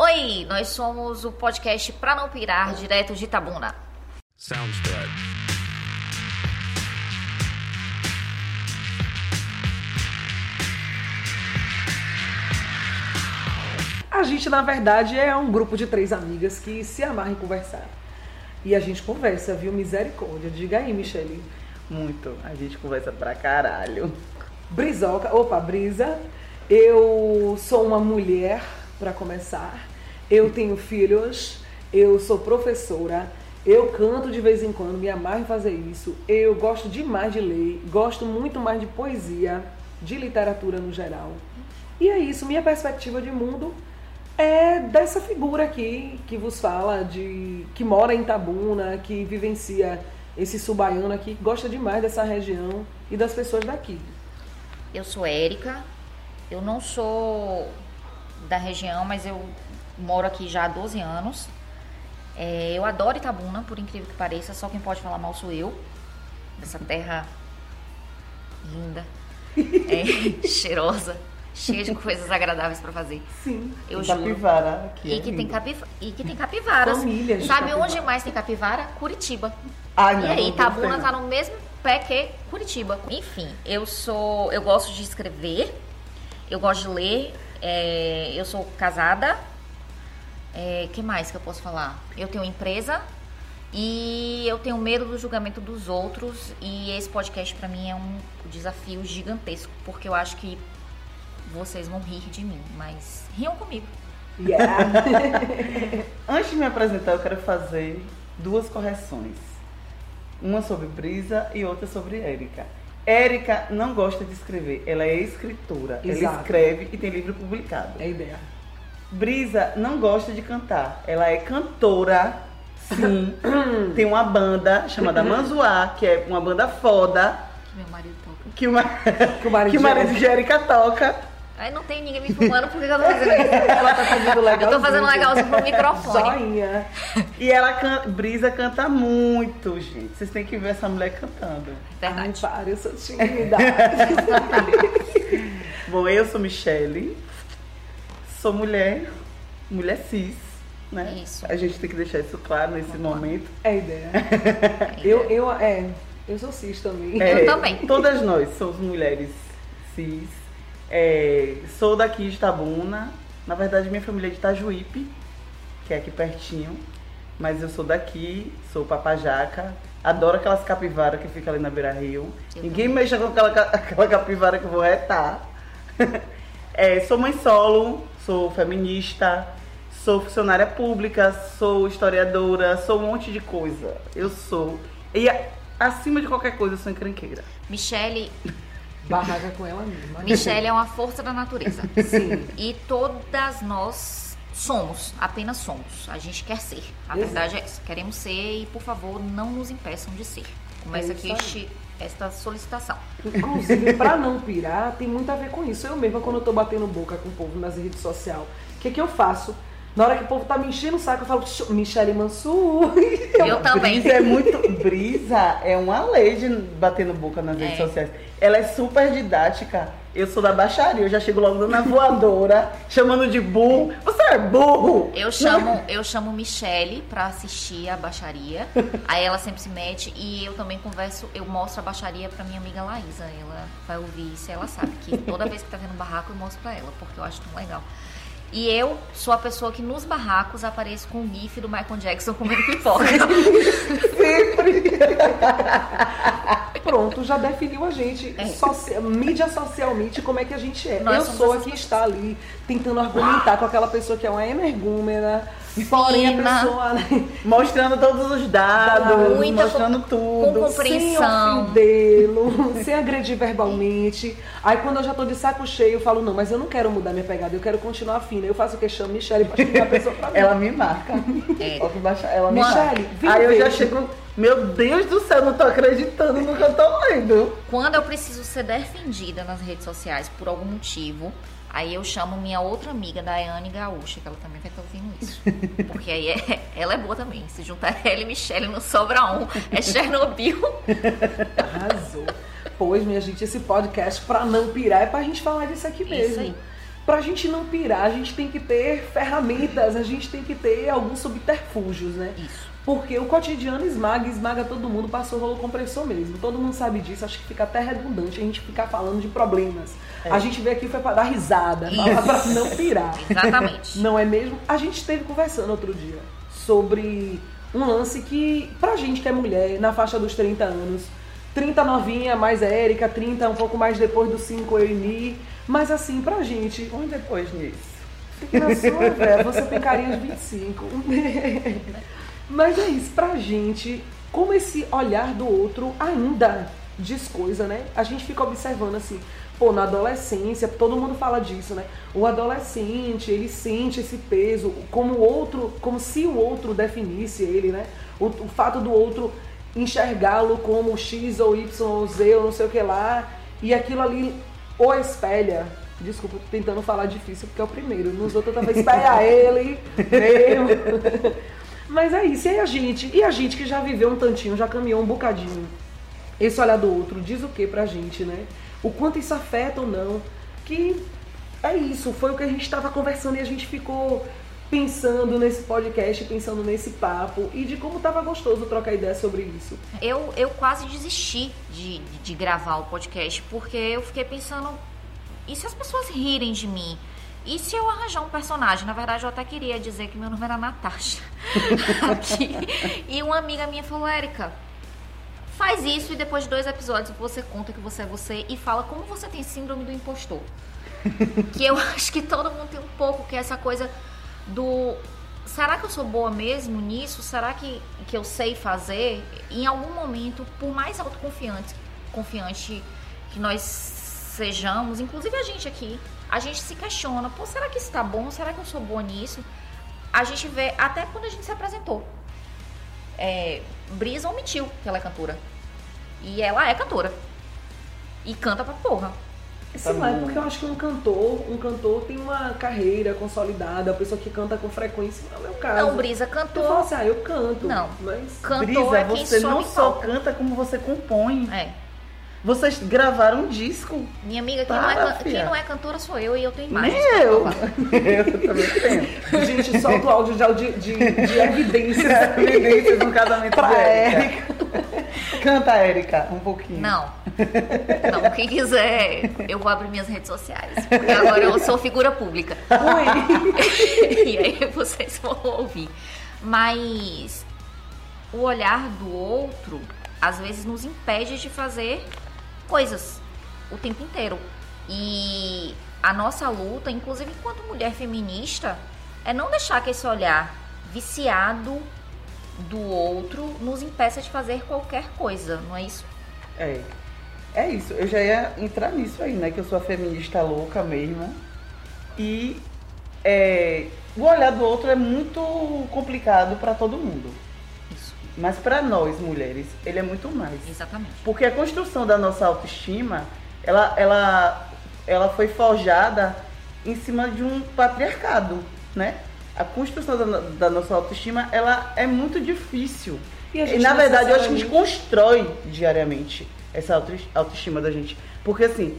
[0.00, 3.74] Oi, nós somos o podcast Pra Não Pirar, direto de Itabuna.
[4.36, 4.94] Soundstripe.
[14.08, 17.88] A gente, na verdade, é um grupo de três amigas que se amarram em conversar.
[18.64, 19.72] E a gente conversa, viu?
[19.72, 20.48] Misericórdia.
[20.48, 21.42] Diga aí, Michele.
[21.90, 22.38] Muito.
[22.44, 24.12] A gente conversa pra caralho.
[24.70, 25.34] Brizoca.
[25.34, 26.20] Opa, Brisa.
[26.70, 28.62] Eu sou uma mulher,
[28.98, 29.87] para começar.
[30.30, 31.58] Eu tenho filhos.
[31.92, 33.30] Eu sou professora.
[33.66, 36.14] Eu canto de vez em quando, me amarro em fazer isso.
[36.26, 39.62] Eu gosto demais de ler, gosto muito mais de poesia,
[40.00, 41.32] de literatura no geral.
[42.00, 43.74] E é isso, minha perspectiva de mundo
[44.38, 50.00] é dessa figura aqui que vos fala, de que mora em Tabuna, que vivencia
[50.36, 53.98] esse subaiano aqui, que gosta demais dessa região e das pessoas daqui.
[54.94, 55.82] Eu sou Érica,
[56.48, 57.68] eu não sou
[58.48, 59.44] da região, mas eu
[59.98, 61.48] moro aqui já há 12 anos.
[62.36, 65.74] É, eu adoro Itabuna, por incrível que pareça, só quem pode falar mal sou eu.
[66.58, 67.26] Dessa terra
[68.72, 69.04] linda,
[69.56, 71.16] é, cheirosa,
[71.54, 73.22] cheia de coisas agradáveis para fazer.
[73.42, 73.72] Sim.
[73.88, 74.18] Eu juro.
[74.18, 75.08] Capivara aqui.
[75.08, 75.82] E, é que tem capif...
[76.00, 76.98] e que tem capivaras.
[76.98, 77.82] Família Sabe capivara.
[77.82, 78.84] onde mais tem capivara?
[78.98, 79.52] Curitiba.
[79.96, 83.00] Ah, não, e aí, Itabuna tá no mesmo pé que Curitiba.
[83.10, 84.52] Enfim, eu sou.
[84.52, 85.74] Eu gosto de escrever,
[86.50, 89.36] eu gosto de ler, é, eu sou casada,
[90.58, 91.96] é, que mais que eu posso falar?
[92.16, 93.00] Eu tenho empresa
[93.72, 98.18] e eu tenho medo do julgamento dos outros e esse podcast para mim é um
[98.50, 100.58] desafio gigantesco porque eu acho que
[101.52, 103.86] vocês vão rir de mim, mas riam comigo.
[104.40, 104.88] Yeah.
[106.28, 108.04] Antes de me apresentar, eu quero fazer
[108.36, 109.36] duas correções.
[110.42, 112.66] Uma sobre Brisa e outra sobre Érica.
[113.06, 116.00] Érica não gosta de escrever, ela é escritora.
[116.04, 116.24] Exato.
[116.24, 117.92] Ela escreve e tem livro publicado.
[118.00, 118.38] É ideia.
[119.10, 121.02] Brisa não gosta de cantar.
[121.06, 122.36] Ela é cantora,
[122.88, 123.34] sim.
[123.96, 127.38] Tem uma banda chamada Manzuá, que é uma banda foda.
[127.70, 128.50] Que meu marido toca.
[128.54, 128.84] Que, uma...
[129.40, 131.16] que o marido, que o marido de Erika toca.
[131.58, 133.50] Aí não tem ninguém me filmando, por que eu tô fazendo isso?
[133.50, 134.70] Ela tá fazendo legal.
[134.70, 136.38] Eu tô fazendo legalzinho pro microfone.
[136.38, 136.86] Joinha.
[137.36, 138.02] E ela can...
[138.06, 140.16] Brisa canta muito, gente.
[140.16, 141.72] Vocês têm que ver essa mulher cantando.
[142.00, 142.20] Verdade.
[142.20, 143.56] Ai, para, eu sou tímida.
[145.88, 147.16] Bom, eu sou Michele
[148.40, 149.10] sou mulher,
[149.70, 150.36] mulher cis,
[150.90, 151.20] né?
[151.22, 151.44] Isso.
[151.48, 153.46] A gente tem que deixar isso claro nesse momento.
[153.64, 154.10] É a ideia.
[155.04, 155.90] eu, eu, é,
[156.28, 157.20] eu sou cis também.
[157.20, 157.76] É, eu também.
[157.86, 159.30] Todas nós somos mulheres
[159.94, 160.28] cis.
[160.90, 163.12] É, sou daqui de Itabuna.
[163.46, 165.06] Na verdade, minha família é de Itajuípe,
[165.86, 166.76] que é aqui pertinho.
[167.38, 169.74] Mas eu sou daqui, sou papajaca.
[170.02, 172.32] Adoro aquelas capivaras que ficam ali na beira rio.
[172.54, 173.02] Eu Ninguém também.
[173.02, 175.46] mexa com aquela, aquela capivara que eu vou retar.
[176.72, 179.48] é, sou mãe solo, sou feminista,
[180.04, 183.96] sou funcionária pública, sou historiadora, sou um monte de coisa.
[184.14, 184.78] Eu sou.
[185.14, 185.30] E
[185.80, 187.42] acima de qualquer coisa, eu sou encrenqueira.
[187.70, 188.30] Michele.
[189.08, 190.20] Barraca com ela mesma.
[190.20, 191.80] Michele é uma força da natureza.
[192.06, 192.46] Sim.
[192.58, 196.06] E todas nós somos, apenas somos.
[196.08, 196.84] A gente quer ser.
[197.08, 197.18] A Exato.
[197.18, 197.80] verdade é essa.
[197.80, 200.44] Queremos ser e, por favor, não nos impeçam de ser.
[200.84, 201.68] Começa é aqui este
[202.00, 202.96] esta solicitação.
[203.24, 205.86] Inclusive, para não pirar, tem muito a ver com isso.
[205.86, 208.90] Eu mesma, quando eu tô batendo boca com o povo nas redes sociais, o que,
[208.90, 209.54] que eu faço?
[209.96, 212.92] Na hora que o povo tá me enchendo o saco, eu falo, Michele Mansur.
[213.34, 214.00] Eu, eu também.
[214.00, 214.82] Brisa é muito.
[214.82, 217.84] Brisa é uma lei de bater no boca nas redes é.
[217.84, 218.10] sociais.
[218.40, 219.88] Ela é super didática.
[220.18, 223.94] Eu sou da baixaria, eu já chego logo na voadora, chamando de burro.
[224.04, 225.12] Você é burro!
[225.14, 228.66] Eu chamo, eu chamo Michele pra assistir a baixaria.
[229.06, 232.58] Aí ela sempre se mete e eu também converso, eu mostro a baixaria pra minha
[232.58, 233.30] amiga Laísa.
[233.40, 236.32] Ela vai ouvir isso e ela sabe que toda vez que tá vendo um barraco
[236.32, 237.80] eu mostro pra ela, porque eu acho tão legal.
[238.52, 242.32] E eu sou a pessoa que nos barracos apareço com o gif do Michael Jackson
[242.32, 243.04] comendo pipoca.
[244.16, 244.82] Sempre!
[246.82, 248.34] Pronto, já definiu a gente.
[248.38, 249.00] É.
[249.00, 251.00] mídia socialmente, como é que a gente é.
[251.00, 254.46] Nós eu sou a que está ali tentando argumentar com aquela pessoa que é uma
[254.46, 255.46] energúmena
[255.84, 257.24] Porém, a pessoa né?
[257.44, 260.60] mostrando todos os dados, Muita mostrando com, tudo.
[260.60, 261.72] Com compreensão.
[261.74, 264.36] Sem ofendê-lo, sem agredir verbalmente.
[264.62, 266.90] Aí quando eu já tô de saco cheio, eu falo, não, mas eu não quero
[266.90, 268.46] mudar minha pegada, eu quero continuar fina.
[268.46, 268.88] Eu faço o que?
[268.88, 270.38] Chamo Michelle pra chamar a pessoa pra mim.
[270.38, 271.12] Ela me marca.
[271.60, 271.78] É.
[272.36, 273.38] Ela me Michelle, marca.
[273.38, 274.08] Aí eu já chego...
[274.36, 277.52] Meu Deus do céu, não tô acreditando no que eu tô lendo.
[277.68, 281.32] Quando eu preciso ser defendida nas redes sociais por algum motivo,
[281.70, 285.40] Aí eu chamo minha outra amiga, Daiane Gaúcha, que ela também vai estar ouvindo isso.
[285.92, 287.44] Porque aí é, ela é boa também.
[287.48, 289.46] Se juntar ela e Michelle, não sobra um.
[289.70, 290.60] É Chernobyl.
[291.56, 292.26] Arrasou.
[292.78, 296.30] Pois, minha gente, esse podcast, pra não pirar, é pra gente falar disso aqui mesmo.
[296.30, 296.54] Isso aí.
[297.04, 300.88] pra gente não pirar, a gente tem que ter ferramentas, a gente tem que ter
[300.88, 302.32] alguns subterfúgios, né?
[302.38, 302.67] Isso.
[302.88, 306.38] Porque o cotidiano esmaga, esmaga todo mundo, passou rolo compressor mesmo.
[306.38, 309.94] Todo mundo sabe disso, acho que fica até redundante a gente ficar falando de problemas.
[310.24, 310.30] É.
[310.30, 313.14] A gente veio aqui foi pra dar risada, pra não pirar.
[313.28, 313.98] Exatamente.
[313.98, 314.58] Não é mesmo?
[314.66, 316.18] A gente esteve conversando outro dia
[316.50, 317.38] sobre
[317.74, 321.02] um lance que, pra gente que é mulher, na faixa dos 30 anos,
[321.54, 325.90] 30 novinha, mais Érica, 30 um pouco mais depois dos 5 eu e Mi, mas
[325.90, 327.98] assim, pra gente, Um depois nisso.
[328.50, 330.86] na sua, velho, você tem carinha de 25.
[332.48, 334.02] mas é isso, pra gente,
[334.32, 337.86] como esse olhar do outro ainda diz coisa, né?
[337.94, 339.20] A gente fica observando assim,
[339.58, 341.84] pô, na adolescência, todo mundo fala disso, né?
[342.14, 347.68] O adolescente, ele sente esse peso, como o outro, como se o outro definisse ele,
[347.70, 347.86] né?
[348.18, 349.32] O, o fato do outro
[349.76, 353.30] enxergá-lo como X ou Y ou Z ou não sei o que lá,
[353.62, 354.34] e aquilo ali
[354.78, 355.66] o espelha.
[356.00, 358.10] Desculpa, tentando falar difícil porque é o primeiro.
[358.10, 360.68] Nos outros eu tava espelha ele mesmo.
[361.88, 363.10] Mas é isso, e a gente?
[363.14, 365.66] E a gente que já viveu um tantinho, já caminhou um bocadinho.
[366.38, 368.46] Esse olhar do outro diz o que pra gente, né?
[368.82, 370.20] O quanto isso afeta ou não.
[370.64, 371.02] Que
[371.62, 374.24] é isso, foi o que a gente estava conversando e a gente ficou
[374.70, 379.78] pensando nesse podcast, pensando nesse papo e de como tava gostoso trocar ideia sobre isso.
[380.00, 384.78] Eu, eu quase desisti de, de, de gravar o podcast, porque eu fiquei pensando,
[385.46, 386.98] e se as pessoas rirem de mim?
[387.48, 388.86] E se eu arranjar um personagem?
[388.86, 391.22] Na verdade, eu até queria dizer que meu nome era Natasha.
[392.12, 392.54] Aqui.
[393.08, 394.52] E uma amiga minha falou, Érica,
[395.56, 398.82] faz isso e depois de dois episódios você conta que você é você e fala
[398.82, 400.42] como você tem síndrome do impostor.
[401.56, 403.90] que eu acho que todo mundo tem um pouco, que é essa coisa
[404.48, 404.94] do
[405.46, 407.22] será que eu sou boa mesmo nisso?
[407.22, 409.24] Será que, que eu sei fazer?
[409.50, 411.74] Em algum momento, por mais autoconfiante
[412.12, 412.82] confiante
[413.32, 415.98] que nós sejamos, inclusive a gente aqui,
[416.30, 418.30] a gente se questiona, pô, será que isso tá bom?
[418.30, 419.42] Será que eu sou boa nisso?
[420.12, 422.06] A gente vê, até quando a gente se apresentou.
[423.16, 425.38] É, Brisa omitiu que ela é cantora.
[426.22, 427.12] E ela é cantora.
[428.24, 429.12] E canta pra porra.
[429.76, 433.90] Sei lá, é porque eu acho que um cantor, um cantor tem uma carreira consolidada,
[433.90, 435.86] a pessoa que canta com frequência, não é o meu caso.
[435.86, 436.78] Não, Brisa Eu falo cantou.
[436.78, 437.66] assim, ah, eu canto.
[437.66, 437.88] Não.
[438.00, 438.38] Mas.
[438.40, 441.48] Cantor Brisa, é quem você sobe não só canta como você compõe.
[441.52, 441.72] É.
[442.44, 444.06] Vocês gravaram um disco.
[444.22, 446.94] Minha amiga, quem, não é, quem não é cantora sou eu e eu tenho imagens.
[446.94, 447.46] Nem eu.
[447.92, 449.44] eu também tenho.
[449.44, 452.06] Gente, solta o áudio já de, de, de evidências
[452.38, 454.54] Evidências no casamento pra de Érica.
[455.42, 456.80] Canta, Érica, um pouquinho.
[456.80, 457.10] Não.
[458.12, 460.86] Não, quem quiser, eu vou abrir minhas redes sociais.
[460.88, 462.56] Porque agora eu sou figura pública.
[464.26, 465.88] e aí vocês vão ouvir.
[466.40, 467.44] Mas
[468.32, 469.80] o olhar do outro,
[470.20, 472.04] às vezes, nos impede de fazer
[472.68, 473.20] coisas
[473.70, 474.38] o tempo inteiro.
[474.88, 478.78] E a nossa luta, inclusive enquanto mulher feminista,
[479.24, 480.54] é não deixar que esse olhar
[480.92, 481.80] viciado
[482.70, 486.04] do outro nos impeça de fazer qualquer coisa, não é isso?
[486.58, 486.80] É.
[487.54, 489.50] É isso, eu já ia entrar nisso aí, né?
[489.50, 491.34] Que eu sou a feminista louca mesmo.
[492.16, 492.60] E
[493.24, 493.86] é,
[494.16, 495.40] o olhar do outro é muito
[495.90, 497.32] complicado pra todo mundo.
[498.38, 500.58] Mas pra nós, mulheres, ele é muito mais.
[500.68, 501.10] exatamente.
[501.24, 503.24] Porque a construção da nossa autoestima,
[503.64, 504.68] ela, ela,
[505.06, 506.36] ela foi forjada
[506.86, 508.62] em cima de um patriarcado,
[508.94, 509.16] né?
[509.56, 513.18] A construção da, da nossa autoestima, ela é muito difícil.
[513.52, 517.90] E E, na verdade, eu acho que a gente constrói diariamente essa auto- autoestima da
[517.90, 518.16] gente.
[518.44, 518.96] Porque assim,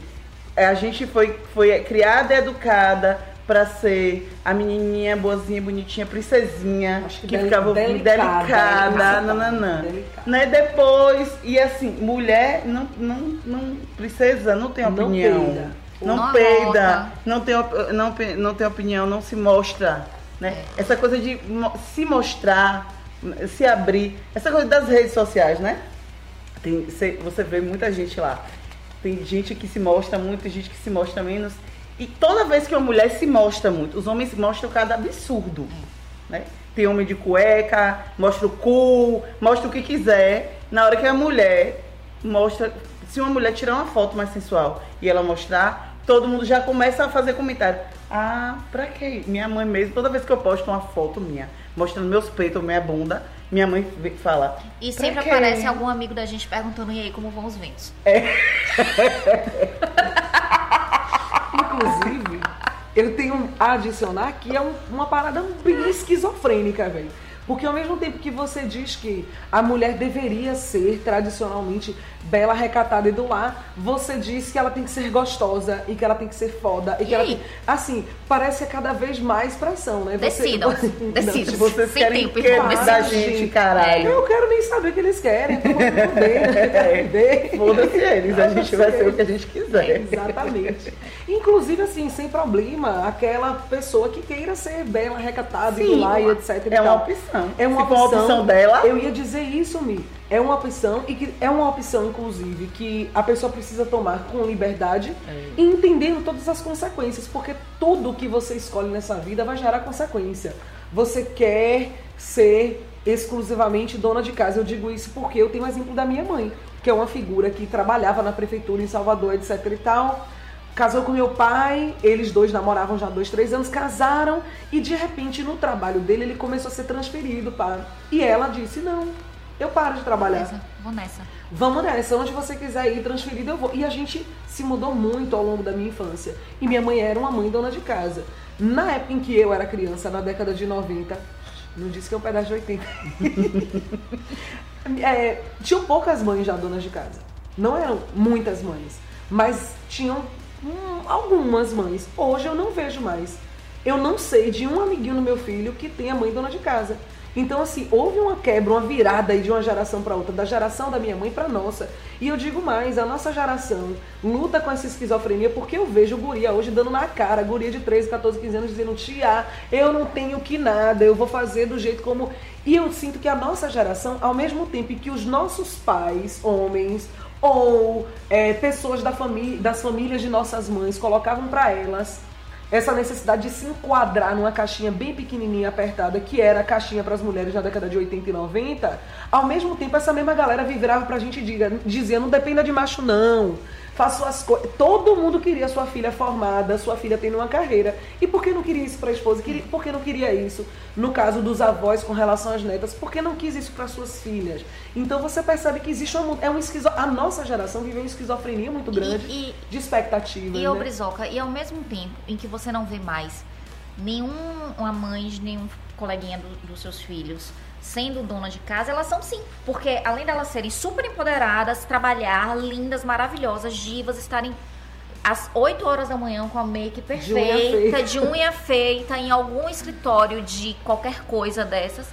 [0.54, 3.18] a gente foi, foi criada e educada
[3.50, 9.20] pra ser a menininha boazinha, bonitinha, princesinha, Acho que que, deli- ficava delicada, delicada, delicada,
[9.22, 9.80] nananã.
[9.82, 10.30] delicada.
[10.30, 10.46] Né?
[10.46, 15.44] Depois, e assim, mulher não, não, não princesa, não tem Não opinião.
[15.46, 15.70] peida.
[16.00, 17.54] Não, Não peida, não tem,
[17.92, 20.06] não, não tem opinião, não se mostra.
[20.40, 20.56] Né?
[20.78, 21.40] Essa coisa de
[21.92, 22.94] se mostrar,
[23.48, 25.76] se abrir, essa coisa das redes sociais, né?
[26.62, 28.46] Tem, cê- você vê muita gente lá.
[29.02, 31.52] Tem gente que se mostra muito, gente que se mostra menos.
[32.00, 35.68] E toda vez que uma mulher se mostra muito, os homens mostram cada absurdo.
[36.30, 36.44] Né?
[36.74, 40.60] Tem homem de cueca, mostra o cu, mostra o que quiser.
[40.70, 41.84] Na hora que a mulher
[42.24, 42.72] mostra.
[43.10, 47.04] Se uma mulher tirar uma foto mais sensual e ela mostrar, todo mundo já começa
[47.04, 47.78] a fazer comentário.
[48.10, 49.22] Ah, pra quê?
[49.26, 52.80] Minha mãe mesmo, toda vez que eu posto uma foto minha, mostrando meus peitos, minha
[52.80, 53.86] bunda, minha mãe
[54.22, 54.58] fala.
[54.80, 57.56] E "Pra sempre quê?" aparece algum amigo da gente perguntando, e aí, como vão os
[57.56, 57.92] ventos?
[61.80, 62.40] Inclusive,
[62.94, 67.08] eu tenho a adicionar que é um- uma parada bem esquizofrênica, velho.
[67.50, 73.08] Porque ao mesmo tempo que você diz que a mulher deveria ser tradicionalmente bela, recatada
[73.08, 76.28] e do lar, você diz que ela tem que ser gostosa e que ela tem
[76.28, 76.96] que ser foda.
[77.00, 77.34] E, E que ela aí?
[77.36, 77.44] tem...
[77.66, 80.12] Assim, parece que é cada vez mais pressão, né?
[80.16, 81.44] Você- Decidam, Não, decidam.
[81.52, 84.08] tipo, Vocês Sem querem tempo, irmão, da gente, caralho?
[84.08, 85.56] Eu quero nem saber o que eles querem.
[85.56, 87.50] Então vamos fuder, né?
[87.58, 90.02] Foda-se eles, a gente vai ser o que a gente quiser.
[90.02, 90.94] Exatamente.
[91.28, 96.20] Inclusive, assim, sem problema, aquela pessoa que queira ser bela, recatada, e do Sim, lá
[96.20, 96.66] e etc.
[96.70, 97.06] e É uma tal.
[97.42, 97.54] Opção.
[97.58, 100.04] É uma opção, uma opção dela, Eu ia dizer isso, Mi.
[100.28, 104.44] É uma opção e que é uma opção, inclusive, que a pessoa precisa tomar com
[104.44, 105.12] liberdade
[105.56, 110.54] e entendendo todas as consequências, porque tudo que você escolhe nessa vida vai gerar consequência.
[110.92, 114.60] Você quer ser exclusivamente dona de casa.
[114.60, 117.50] Eu digo isso porque eu tenho o exemplo da minha mãe, que é uma figura
[117.50, 120.28] que trabalhava na prefeitura em Salvador, etc e tal.
[120.74, 124.94] Casou com meu pai, eles dois namoravam já há dois, três anos, casaram e de
[124.94, 127.86] repente no trabalho dele ele começou a ser transferido para.
[128.10, 129.08] E ela disse: Não,
[129.58, 130.44] eu paro de trabalhar.
[130.44, 131.22] Beleza, vou nessa.
[131.52, 133.74] Vamos nessa, onde você quiser ir transferido eu vou.
[133.74, 136.34] E a gente se mudou muito ao longo da minha infância.
[136.60, 138.24] E minha mãe era uma mãe dona de casa.
[138.58, 141.18] Na época em que eu era criança, na década de 90,
[141.76, 142.84] não disse que é um pedaço de 80.
[145.02, 147.20] É, tinham poucas mães já donas de casa.
[147.56, 148.98] Não eram muitas mães,
[149.30, 150.24] mas tinham
[150.64, 152.08] hum, algumas mães.
[152.16, 153.36] Hoje eu não vejo mais.
[153.84, 156.96] Eu não sei de um amiguinho do meu filho que tenha mãe dona de casa.
[157.34, 160.90] Então, assim, houve uma quebra, uma virada aí de uma geração para outra, da geração
[160.90, 161.88] da minha mãe para nossa.
[162.20, 166.52] E eu digo mais, a nossa geração luta com essa esquizofrenia porque eu vejo guria
[166.52, 170.40] hoje dando na cara, guria de 13, 14, 15 anos dizendo, tia, eu não tenho
[170.40, 172.30] que nada, eu vou fazer do jeito como...
[172.66, 177.08] E eu sinto que a nossa geração, ao mesmo tempo que os nossos pais, homens,
[177.40, 182.20] ou é, pessoas da família, das famílias de nossas mães colocavam para elas
[182.70, 187.14] essa necessidade de se enquadrar numa caixinha bem pequenininha, apertada, que era a caixinha para
[187.14, 191.04] as mulheres na década de 80 e 90, ao mesmo tempo essa mesma galera virava
[191.04, 193.58] pra gente diga, dizia, não dependa de macho não,
[194.00, 194.70] faça suas coisas.
[194.78, 197.94] Todo mundo queria sua filha formada, sua filha tendo uma carreira.
[198.20, 199.42] E por que não queria isso para a esposa?
[199.70, 200.64] Por que não queria isso?
[200.96, 204.22] No caso dos avós com relação às netas, por que não quis isso para suas
[204.22, 204.62] filhas?
[204.94, 206.88] Então você percebe que existe uma, é um esquizo...
[206.88, 210.58] a nossa geração viveu uma esquizofrenia muito grande E, de expectativas.
[210.58, 210.78] e, e né?
[210.78, 213.44] Brizoca, e ao mesmo tempo em que você não vê mais
[213.96, 219.40] nenhuma mãe, nenhum coleguinha do- dos seus filhos sendo dona de casa, elas são sim.
[219.64, 224.54] Porque além delas serem super empoderadas, trabalhar, lindas, maravilhosas, divas, estarem
[225.24, 228.02] às 8 horas da manhã com a make unha perfeita, feita.
[228.02, 232.06] de unha feita, em algum escritório de qualquer coisa dessas.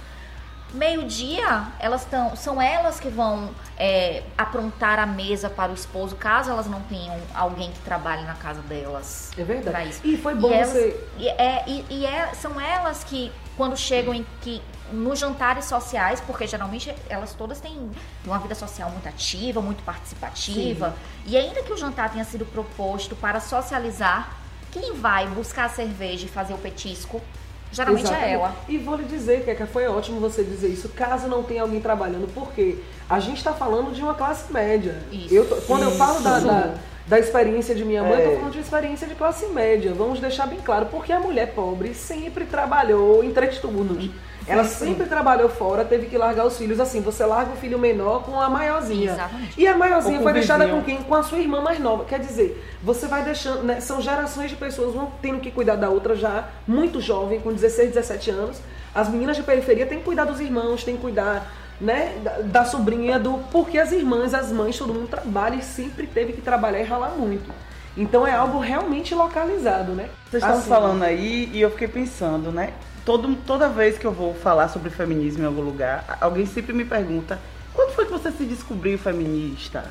[0.72, 2.36] Meio-dia, elas estão.
[2.36, 7.18] São elas que vão é, aprontar a mesa para o esposo, caso elas não tenham
[7.34, 9.30] alguém que trabalhe na casa delas.
[9.36, 9.90] É verdade.
[9.90, 10.00] isso.
[10.04, 11.04] E foi bom e elas- você.
[11.18, 16.20] E, é, e, e é- são elas que, quando chegam em que nos jantares sociais,
[16.20, 17.90] porque geralmente elas todas têm
[18.24, 20.94] uma vida social muito ativa, muito participativa,
[21.26, 24.36] e ainda que o jantar tenha sido proposto para socializar,
[24.70, 27.20] quem vai buscar a cerveja e fazer o petisco,
[27.72, 28.30] geralmente Exatamente.
[28.30, 28.56] é ela.
[28.68, 32.28] E vou lhe dizer, Keka, foi ótimo você dizer isso, caso não tenha alguém trabalhando,
[32.34, 34.96] porque a gente está falando de uma classe média.
[35.12, 35.34] Isso.
[35.34, 36.46] Eu tô- quando eu falo da, Isso.
[36.46, 36.74] da,
[37.06, 38.22] da experiência de minha mãe, eu É.
[38.30, 39.92] tô falando de uma experiência de classe média.
[39.94, 44.10] Vamos deixar bem claro, porque a mulher pobre sempre trabalhou em três turnos.
[44.52, 47.00] Ela sempre trabalhou fora, teve que largar os filhos assim.
[47.02, 49.12] Você larga o filho menor com a maiorzinha.
[49.12, 49.60] Exatamente.
[49.60, 50.80] E a maiorzinha foi deixada vizinho.
[50.80, 51.02] com quem?
[51.02, 52.04] Com a sua irmã mais nova.
[52.04, 53.62] Quer dizer, você vai deixando.
[53.62, 57.52] né, são gerações de pessoas, uma tendo que cuidar da outra já muito jovem, com
[57.52, 58.58] 16, 17 anos.
[58.94, 61.46] As meninas de periferia têm que cuidar dos irmãos, têm que cuidar.
[61.80, 63.34] Né, da, da sobrinha do.
[63.52, 67.10] Porque as irmãs, as mães, todo mundo trabalha e sempre teve que trabalhar e ralar
[67.10, 67.48] muito.
[67.96, 70.08] Então é algo realmente localizado, né?
[70.28, 72.72] Vocês estão Assim, falando aí e eu fiquei pensando, né?
[73.08, 76.84] Todo, toda vez que eu vou falar sobre feminismo em algum lugar, alguém sempre me
[76.84, 77.38] pergunta:
[77.72, 79.82] quando foi que você se descobriu feminista?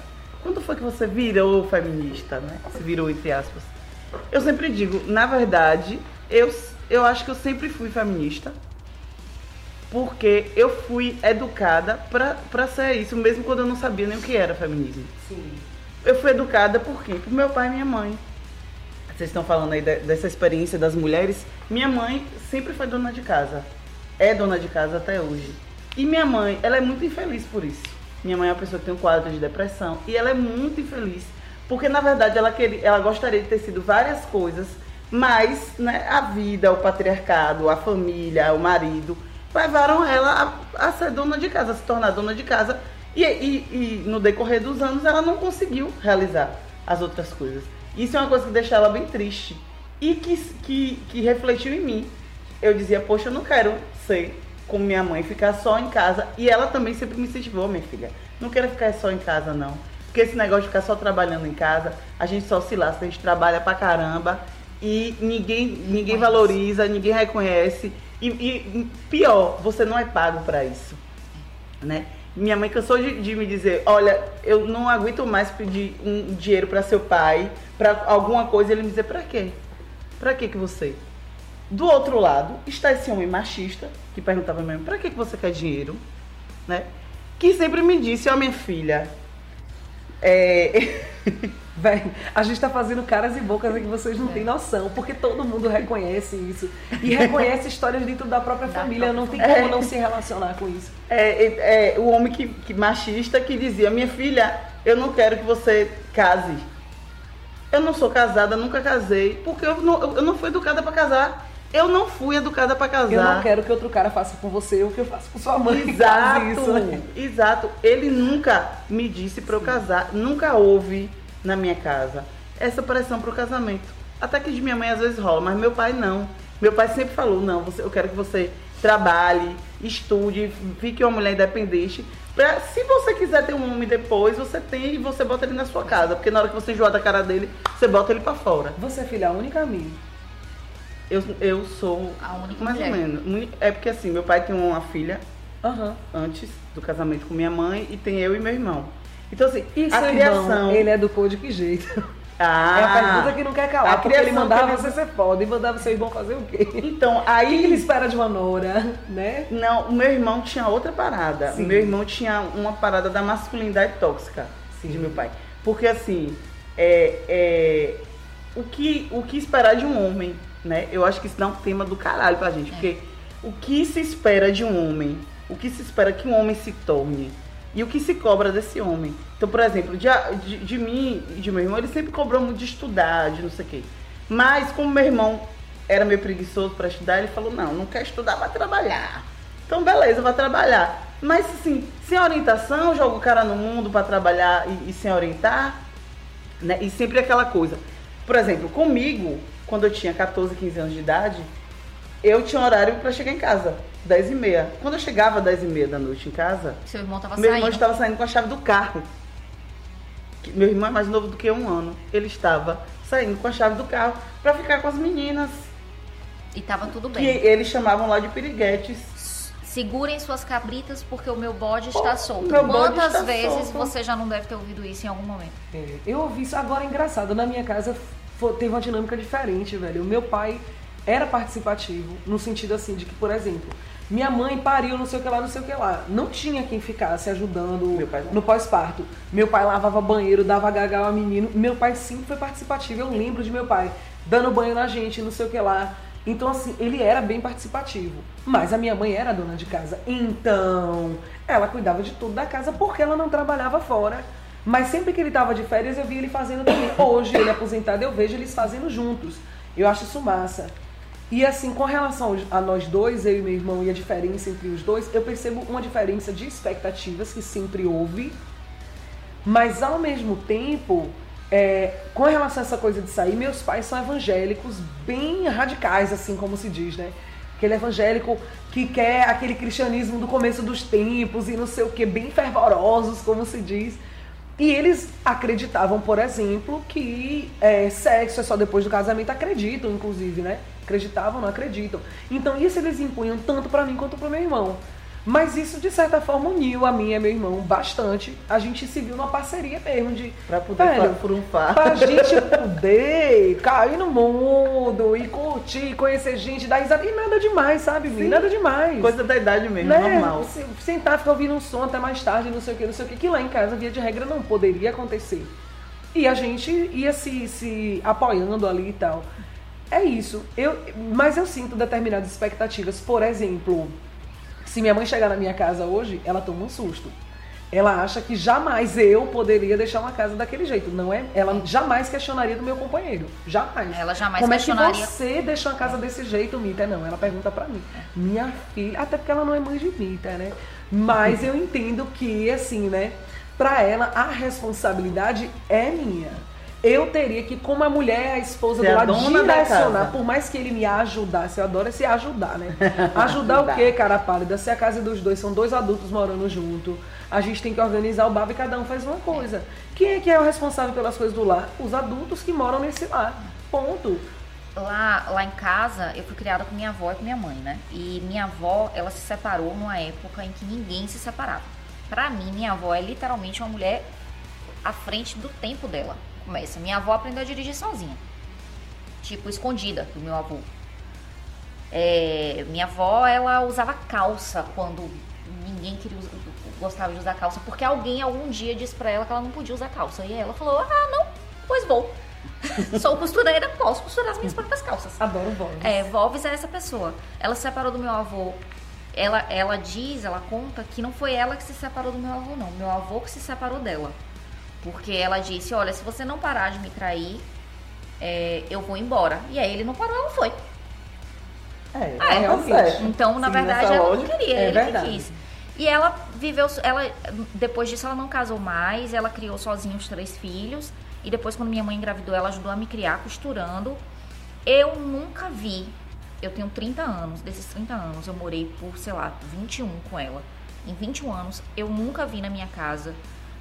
[0.44, 2.60] Quando foi que você virou feminista, né?
[2.72, 3.64] Se virou entre aspas.
[4.32, 6.54] Eu sempre digo, na verdade, eu,
[6.92, 8.54] eu acho que eu sempre fui feminista.
[9.90, 14.22] Porque eu fui educada pra, pra ser isso, mesmo quando eu não sabia nem o
[14.22, 15.04] que era feminismo.
[15.28, 15.54] Sim.
[16.06, 17.16] Eu fui educada por quê?
[17.16, 18.16] Por meu pai e minha mãe.
[19.18, 21.44] Vocês estão falando aí de- dessa experiência das mulheres.
[21.70, 23.64] Minha mãe sempre foi dona de casa.
[24.20, 25.54] É dona de casa até hoje.
[25.96, 27.82] E minha mãe, ela é muito infeliz por isso.
[28.24, 29.98] Minha mãe é uma pessoa que tem um quadro de depressão.
[30.08, 31.24] E ela é muito infeliz.
[31.68, 34.68] Porque, na verdade, ela, queria, ela gostaria de ter sido várias coisas.
[35.10, 39.18] Mas né, a vida, o patriarcado, a família, o marido,
[39.56, 42.80] levaram ela a, a ser dona de casa, a se tornar dona de casa.
[43.16, 46.52] E, e- e no decorrer dos anos ela não conseguiu realizar
[46.86, 47.64] as outras coisas.
[47.98, 49.58] Isso é uma coisa que deixa ela bem triste.
[50.00, 52.08] E que, que, que refletiu em mim.
[52.62, 53.74] Eu dizia, poxa, eu não quero
[54.06, 56.28] ser como minha mãe, ficar só em casa.
[56.38, 58.12] E ela também sempre me incentivou, minha filha.
[58.40, 59.76] Não quero ficar só em casa, não.
[60.06, 63.10] Porque esse negócio de ficar só trabalhando em casa, a gente só se lasca, a
[63.10, 64.40] gente trabalha pra caramba
[64.82, 67.92] e ninguém, ninguém valoriza, ninguém reconhece.
[68.22, 70.96] E, e pior, você não é pago para isso.
[71.82, 72.06] Né?
[72.38, 76.68] Minha mãe cansou de, de, me dizer, olha, eu não aguento mais pedir um dinheiro
[76.68, 79.50] para seu pai, para alguma coisa, ele me dizer, para quê?
[80.20, 80.94] Para que que você?
[81.72, 85.52] Do outro lado, está esse homem machista, que perguntava mesmo, para que que você quer
[85.52, 85.96] dinheiro?
[86.68, 86.84] Né?
[87.40, 89.10] Que sempre me disse, ó oh, minha filha,
[90.22, 91.04] é...
[91.78, 94.34] Véi, a gente tá fazendo caras e bocas que vocês não é.
[94.34, 96.68] têm noção, porque todo mundo reconhece isso.
[97.04, 99.22] E reconhece histórias dentro da própria da família, própria...
[99.22, 99.70] não tem como é.
[99.70, 100.90] não se relacionar com isso.
[101.08, 105.38] É, é, é o homem que, que, machista que dizia, minha filha, eu não quero
[105.38, 106.58] que você case.
[107.72, 111.48] Eu não sou casada, nunca casei, porque eu não, eu não fui educada para casar.
[111.72, 113.12] Eu não fui educada para casar.
[113.12, 115.60] Eu não quero que outro cara faça com você o que eu faço com sua
[115.60, 115.88] mãe.
[115.90, 117.02] Exato, isso, né?
[117.16, 117.70] exato.
[117.84, 121.10] Ele nunca me disse para eu casar, nunca houve
[121.44, 122.24] na minha casa
[122.60, 123.88] essa pressão para o casamento.
[124.20, 126.28] Até que de minha mãe às vezes rola, mas meu pai não.
[126.62, 128.52] Meu pai sempre falou: não, você, eu quero que você
[128.82, 132.04] trabalhe, estude, fique uma mulher independente.
[132.36, 135.66] Pra, se você quiser ter um homem depois, você tem e você bota ele na
[135.66, 136.16] sua casa.
[136.16, 138.74] Porque na hora que você enjoar da cara dele, você bota ele para fora.
[138.78, 139.90] Você é filha única, amiga?
[141.10, 142.92] Eu, eu sou a única mais mulher.
[142.92, 143.50] ou menos.
[143.60, 145.20] É porque assim, meu pai tem uma filha
[145.64, 145.96] uhum.
[146.14, 148.86] antes do casamento com minha mãe e tem eu e meu irmão.
[149.32, 150.44] Então assim, e a criação.
[150.44, 152.04] Irmão, ele educou de que jeito?
[152.40, 153.94] Ah, é a pergunta que não quer calar.
[153.96, 156.68] A porque ele mandava você ser foda e mandava seu irmão fazer o quê?
[156.76, 157.48] Então, aí.
[157.48, 159.48] O que ele espera de uma nora, né?
[159.50, 161.54] Não, o meu irmão tinha outra parada.
[161.54, 161.64] Sim.
[161.64, 164.46] O meu irmão tinha uma parada da masculinidade tóxica
[164.80, 164.90] Sim.
[164.90, 165.32] de meu pai.
[165.64, 166.38] Porque assim,
[166.78, 167.96] é, é,
[168.56, 170.36] o, que, o que esperar de um homem
[170.68, 170.88] né?
[170.92, 172.74] Eu acho que isso dá um tema do caralho pra gente, é.
[172.74, 172.98] porque
[173.42, 175.18] o que se espera de um homem,
[175.50, 177.32] o que se espera que um homem se torne
[177.78, 179.16] e o que se cobra desse homem.
[179.38, 180.08] Então, por exemplo, de,
[180.44, 183.52] de, de mim e de meu irmão, ele sempre cobrou muito de estudar, de não
[183.52, 183.84] sei o quê.
[184.28, 185.40] Mas como meu irmão
[185.88, 189.24] era meio preguiçoso para estudar, ele falou: "Não, não quer estudar, vai trabalhar".
[189.68, 191.08] Então, beleza, vai trabalhar.
[191.22, 195.80] Mas assim, sem orientação, joga o cara no mundo para trabalhar e, e sem orientar,
[196.60, 196.80] né?
[196.82, 197.78] E sempre aquela coisa.
[198.26, 201.44] Por exemplo, comigo, quando eu tinha 14, 15 anos de idade,
[202.24, 203.76] eu tinha horário para chegar em casa,
[204.06, 204.72] 10 e meia.
[204.82, 207.44] Quando eu chegava às 10 e meia da noite em casa, Seu irmão tava meu
[207.44, 207.58] saindo.
[207.58, 209.04] irmão estava saindo com a chave do carro.
[210.54, 211.96] Meu irmão é mais novo do que um ano.
[212.14, 215.50] Ele estava saindo com a chave do carro para ficar com as meninas.
[216.56, 217.24] E tava tudo bem.
[217.24, 219.52] Que eles chamavam lá de piriguetes.
[219.64, 222.50] Segurem suas cabritas porque o meu bode está solto.
[222.52, 223.74] Meu Quantas está vezes solto.
[223.74, 225.52] você já não deve ter ouvido isso em algum momento?
[225.74, 227.36] É, eu ouvi isso agora é engraçado.
[227.36, 227.96] Na minha casa
[228.58, 230.02] teve uma dinâmica diferente, velho.
[230.02, 230.60] O meu pai
[231.08, 233.70] era participativo, no sentido assim, de que, por exemplo,
[234.10, 236.04] minha mãe pariu, não sei o que lá, não sei o que lá.
[236.08, 238.00] Não tinha quem ficasse ajudando
[238.32, 239.06] no pós-parto.
[239.34, 241.50] Meu pai lavava banheiro, dava gagal a menino.
[241.54, 243.02] Meu pai sempre foi participativo.
[243.02, 243.92] Eu lembro de meu pai
[244.26, 245.94] dando banho na gente, não sei o que lá.
[246.26, 248.16] Então, assim, ele era bem participativo.
[248.46, 250.00] Mas a minha mãe era dona de casa.
[250.08, 254.24] Então, ela cuidava de tudo da casa porque ela não trabalhava fora.
[254.66, 256.92] Mas sempre que ele estava de férias, eu via ele fazendo também.
[256.98, 259.36] Hoje, ele é aposentado, eu vejo eles fazendo juntos.
[259.76, 260.68] Eu acho isso massa.
[261.30, 264.70] E assim, com relação a nós dois, eu e meu irmão, e a diferença entre
[264.70, 268.32] os dois, eu percebo uma diferença de expectativas que sempre houve,
[269.46, 271.10] mas ao mesmo tempo,
[271.52, 276.38] é, com relação a essa coisa de sair, meus pais são evangélicos bem radicais, assim
[276.38, 277.12] como se diz, né?
[277.58, 278.38] Aquele evangélico
[278.72, 283.20] que quer aquele cristianismo do começo dos tempos e não sei o que, bem fervorosos,
[283.22, 283.96] como se diz.
[284.60, 289.30] E eles acreditavam, por exemplo, que é, sexo é só depois do casamento.
[289.30, 290.60] Acreditam, inclusive, né?
[290.84, 292.00] Acreditavam, não acreditam.
[292.32, 294.78] Então isso eles impunham tanto para mim quanto para meu irmão.
[295.28, 298.34] Mas isso, de certa forma, uniu a mim e meu irmão bastante.
[298.48, 300.34] A gente se viu numa parceria mesmo de.
[300.48, 301.74] Pra poder velho, frunfar.
[301.74, 307.06] Pra gente poder cair no mundo e curtir, conhecer gente, dar risada.
[307.06, 308.30] E nada demais, sabe, Sim.
[308.30, 309.02] Nada demais.
[309.02, 310.00] Coisa da idade mesmo, né?
[310.00, 310.46] normal.
[310.80, 313.10] Sentar, ficar ouvindo um som até mais tarde, não sei o que, não sei o
[313.10, 313.18] que.
[313.18, 315.46] Que lá em casa, via de regra, não poderia acontecer.
[316.16, 319.24] E a gente ia se, se apoiando ali e tal.
[319.92, 320.46] É isso.
[320.56, 320.78] Eu,
[321.14, 323.02] mas eu sinto determinadas expectativas.
[323.02, 323.90] Por exemplo
[324.68, 327.12] se minha mãe chegar na minha casa hoje, ela toma um susto.
[327.70, 330.90] Ela acha que jamais eu poderia deixar uma casa daquele jeito.
[330.90, 331.26] Não é?
[331.36, 333.26] Ela jamais questionaria do meu companheiro.
[333.46, 333.98] Jamais.
[333.98, 334.94] Ela jamais Como questionaria.
[334.94, 336.88] Como é que você deixou uma casa desse jeito, Mita?
[336.88, 337.82] Não, ela pergunta para mim.
[338.16, 340.54] Minha filha, até porque ela não é mãe de Mita, né?
[340.90, 343.12] Mas eu entendo que, assim, né?
[343.58, 346.32] Para ela, a responsabilidade é minha.
[346.88, 350.58] Eu teria que, como a mulher, a esposa Ser do lado, direcionar, por mais que
[350.58, 352.76] ele me ajudasse, eu adoro esse ajudar, né?
[353.16, 354.58] Ajudar o quê, cara pálida?
[354.58, 356.98] Se a casa dos dois são dois adultos morando junto,
[357.30, 359.64] a gente tem que organizar o baba e cada um faz uma coisa.
[359.96, 361.70] Quem é que é o responsável pelas coisas do lar?
[361.80, 363.34] Os adultos que moram nesse lar.
[363.70, 364.20] Ponto.
[364.76, 367.80] Lá, lá em casa, eu fui criada com minha avó e com minha mãe, né?
[367.92, 371.64] E minha avó, ela se separou numa época em que ninguém se separava.
[372.10, 374.06] Pra mim, minha avó é literalmente uma mulher
[374.86, 376.16] à frente do tempo dela.
[376.48, 378.18] Começa, minha avó aprendeu a dirigir sozinha.
[379.22, 380.60] Tipo, escondida do meu avô.
[381.92, 385.12] É, minha avó, ela usava calça quando
[385.66, 386.32] ninguém queria usar,
[386.80, 389.76] gostava de usar calça, porque alguém algum dia disse pra ela que ela não podia
[389.76, 390.24] usar calça.
[390.26, 391.28] E ela falou: Ah, não,
[391.68, 392.16] pois vou.
[392.98, 395.20] Sou costureira, posso costurar as minhas próprias calças.
[395.20, 395.84] Adoro voz.
[395.84, 397.14] É, Volves é essa pessoa.
[397.42, 398.54] Ela se separou do meu avô.
[399.14, 402.56] Ela, ela diz, ela conta que não foi ela que se separou do meu avô,
[402.56, 402.72] não.
[402.72, 404.14] Meu avô que se separou dela.
[404.84, 407.40] Porque ela disse, olha, se você não parar de me trair,
[408.22, 409.40] é, eu vou embora.
[409.52, 410.48] E aí ele não parou, ela foi.
[411.94, 412.68] É, Ah, é, tá realmente.
[412.72, 413.04] certo.
[413.04, 415.06] Então, na Sim, verdade, ela lógica, não queria, é ele verdade.
[415.06, 415.32] que quis.
[415.78, 417.12] E ela viveu, ela
[417.54, 420.92] depois disso ela não casou mais, ela criou sozinha os três filhos
[421.24, 423.96] e depois quando minha mãe engravidou, ela ajudou a me criar costurando.
[424.66, 425.88] Eu nunca vi.
[426.42, 430.42] Eu tenho 30 anos, desses 30 anos eu morei por, sei lá, 21 com ela.
[430.88, 433.14] Em 21 anos eu nunca vi na minha casa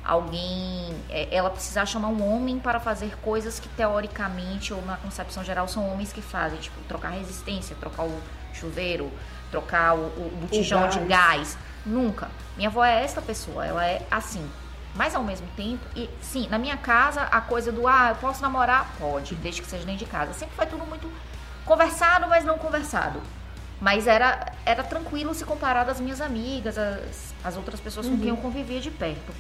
[0.07, 5.43] alguém é, ela precisar chamar um homem para fazer coisas que teoricamente ou na concepção
[5.43, 8.21] geral são homens que fazem, tipo trocar resistência, trocar o
[8.55, 9.11] chuveiro,
[9.51, 11.59] trocar o, o botijão de gás.
[11.85, 12.29] Nunca.
[12.57, 14.49] Minha avó é essa pessoa, ela é assim.
[14.95, 18.41] Mas ao mesmo tempo, e sim, na minha casa a coisa do ah, eu posso
[18.41, 18.89] namorar?
[18.99, 20.33] Pode, desde que seja dentro de casa.
[20.33, 21.11] Sempre foi tudo muito
[21.65, 23.21] conversado, mas não conversado.
[23.79, 28.29] Mas era, era tranquilo se comparado às minhas amigas, às, às outras pessoas com quem
[28.29, 29.35] eu convivia de perto.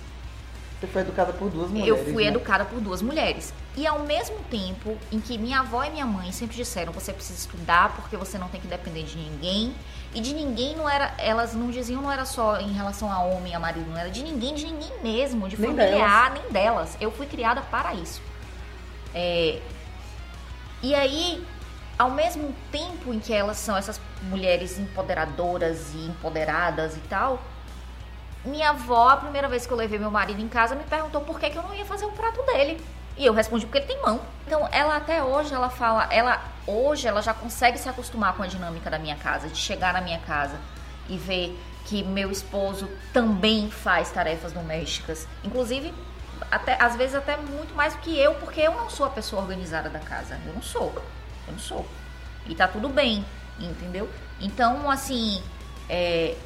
[0.78, 1.88] Você foi educada por duas mulheres.
[1.88, 2.28] Eu fui né?
[2.28, 3.52] educada por duas mulheres.
[3.76, 7.38] E ao mesmo tempo em que minha avó e minha mãe sempre disseram você precisa
[7.38, 9.74] estudar porque você não tem que depender de ninguém.
[10.14, 13.54] E de ninguém não era, elas não diziam não era só em relação a homem,
[13.54, 16.96] a marido, não era de ninguém, de ninguém mesmo, de Nem familiar, nem delas.
[17.00, 18.20] Eu fui criada para isso.
[19.14, 19.60] É,
[20.82, 21.44] e aí,
[21.98, 27.42] ao mesmo tempo em que elas são essas mulheres empoderadoras e empoderadas e tal,
[28.46, 31.38] minha avó, a primeira vez que eu levei meu marido em casa, me perguntou por
[31.38, 32.80] que, que eu não ia fazer o prato dele.
[33.16, 34.20] E eu respondi porque ele tem mão.
[34.46, 38.46] Então, ela até hoje, ela fala, ela hoje ela já consegue se acostumar com a
[38.46, 40.58] dinâmica da minha casa, de chegar na minha casa
[41.08, 45.26] e ver que meu esposo também faz tarefas domésticas.
[45.44, 45.94] Inclusive,
[46.50, 49.42] até às vezes até muito mais do que eu, porque eu não sou a pessoa
[49.42, 50.38] organizada da casa.
[50.46, 50.92] Eu não sou.
[51.46, 51.86] Eu não sou.
[52.46, 53.24] E tá tudo bem,
[53.58, 54.10] entendeu?
[54.40, 55.42] Então, assim,
[55.88, 56.36] é,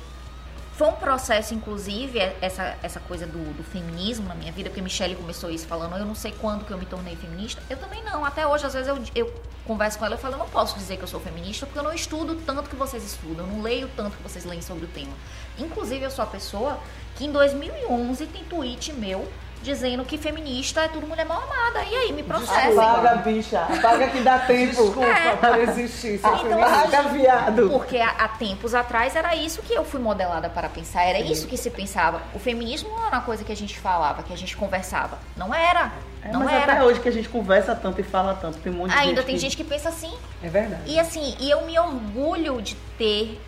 [0.80, 4.80] foi um processo, inclusive, é- essa, essa coisa do, do feminismo na minha vida, porque
[4.80, 7.62] Michelle começou isso falando, eu não sei quando que eu me tornei feminista.
[7.68, 8.24] Eu também não.
[8.24, 9.34] Até hoje, às vezes, eu, eu
[9.66, 11.82] converso com ela e falo, eu não posso dizer que eu sou feminista, porque eu
[11.82, 14.88] não estudo tanto que vocês estudam, eu não leio tanto que vocês leem sobre o
[14.88, 15.12] tema.
[15.58, 16.80] Inclusive, eu sou a pessoa
[17.14, 19.28] que em 2011 tem tweet meu
[19.62, 21.84] dizendo que feminista é tudo mulher mal amada.
[21.84, 22.72] E aí, me processem.
[22.78, 23.60] Apaga, bicha.
[23.60, 24.70] Apaga que dá tempo.
[24.82, 26.18] Desculpa por existir.
[26.18, 26.62] Ser Então.
[26.62, 27.68] Apaga, viado.
[27.70, 31.56] Porque há, tempos atrás era isso que eu fui modelada para pensar, era isso que
[31.56, 32.22] se pensava.
[32.34, 35.18] O feminismo não era uma coisa que a gente falava, que a gente conversava.
[35.36, 35.92] Não era.
[36.22, 36.72] É, não mas era.
[36.74, 39.16] até hoje que a gente conversa tanto e fala tanto, tem um monte de Ainda
[39.16, 40.12] gente tem que- gente que pensa assim.
[40.42, 40.82] É verdade.
[40.86, 43.40] E assim, e eu me orgulho de ter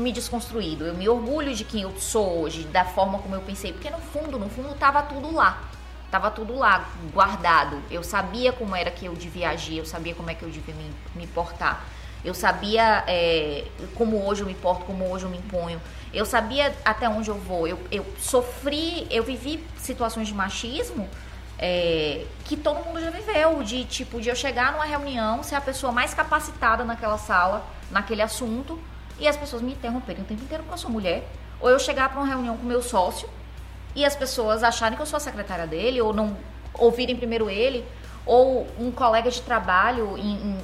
[0.00, 0.84] me desconstruído.
[0.84, 3.98] Eu me orgulho de quem eu sou hoje, da forma como eu pensei, porque no
[3.98, 5.62] fundo, no fundo tava tudo lá.
[6.10, 7.80] Tava tudo lá, guardado.
[7.90, 10.74] Eu sabia como era que eu devia agir, eu sabia como é que eu devia
[10.74, 11.84] me, me portar.
[12.24, 15.80] Eu sabia é, como hoje eu me porto, como hoje eu me imponho.
[16.12, 17.66] Eu sabia até onde eu vou.
[17.66, 21.08] Eu, eu sofri, eu vivi situações de machismo
[21.62, 25.60] é, que todo mundo já viveu, de tipo, de eu chegar numa reunião, ser a
[25.60, 28.80] pessoa mais capacitada naquela sala, naquele assunto,
[29.20, 31.28] e as pessoas me interromperem o tempo inteiro porque eu sou mulher.
[31.60, 33.28] Ou eu chegar para uma reunião com meu sócio
[33.94, 36.36] e as pessoas acharem que eu sou a secretária dele, ou não
[36.74, 37.84] ouvirem primeiro ele,
[38.24, 40.58] ou um colega de trabalho em, em,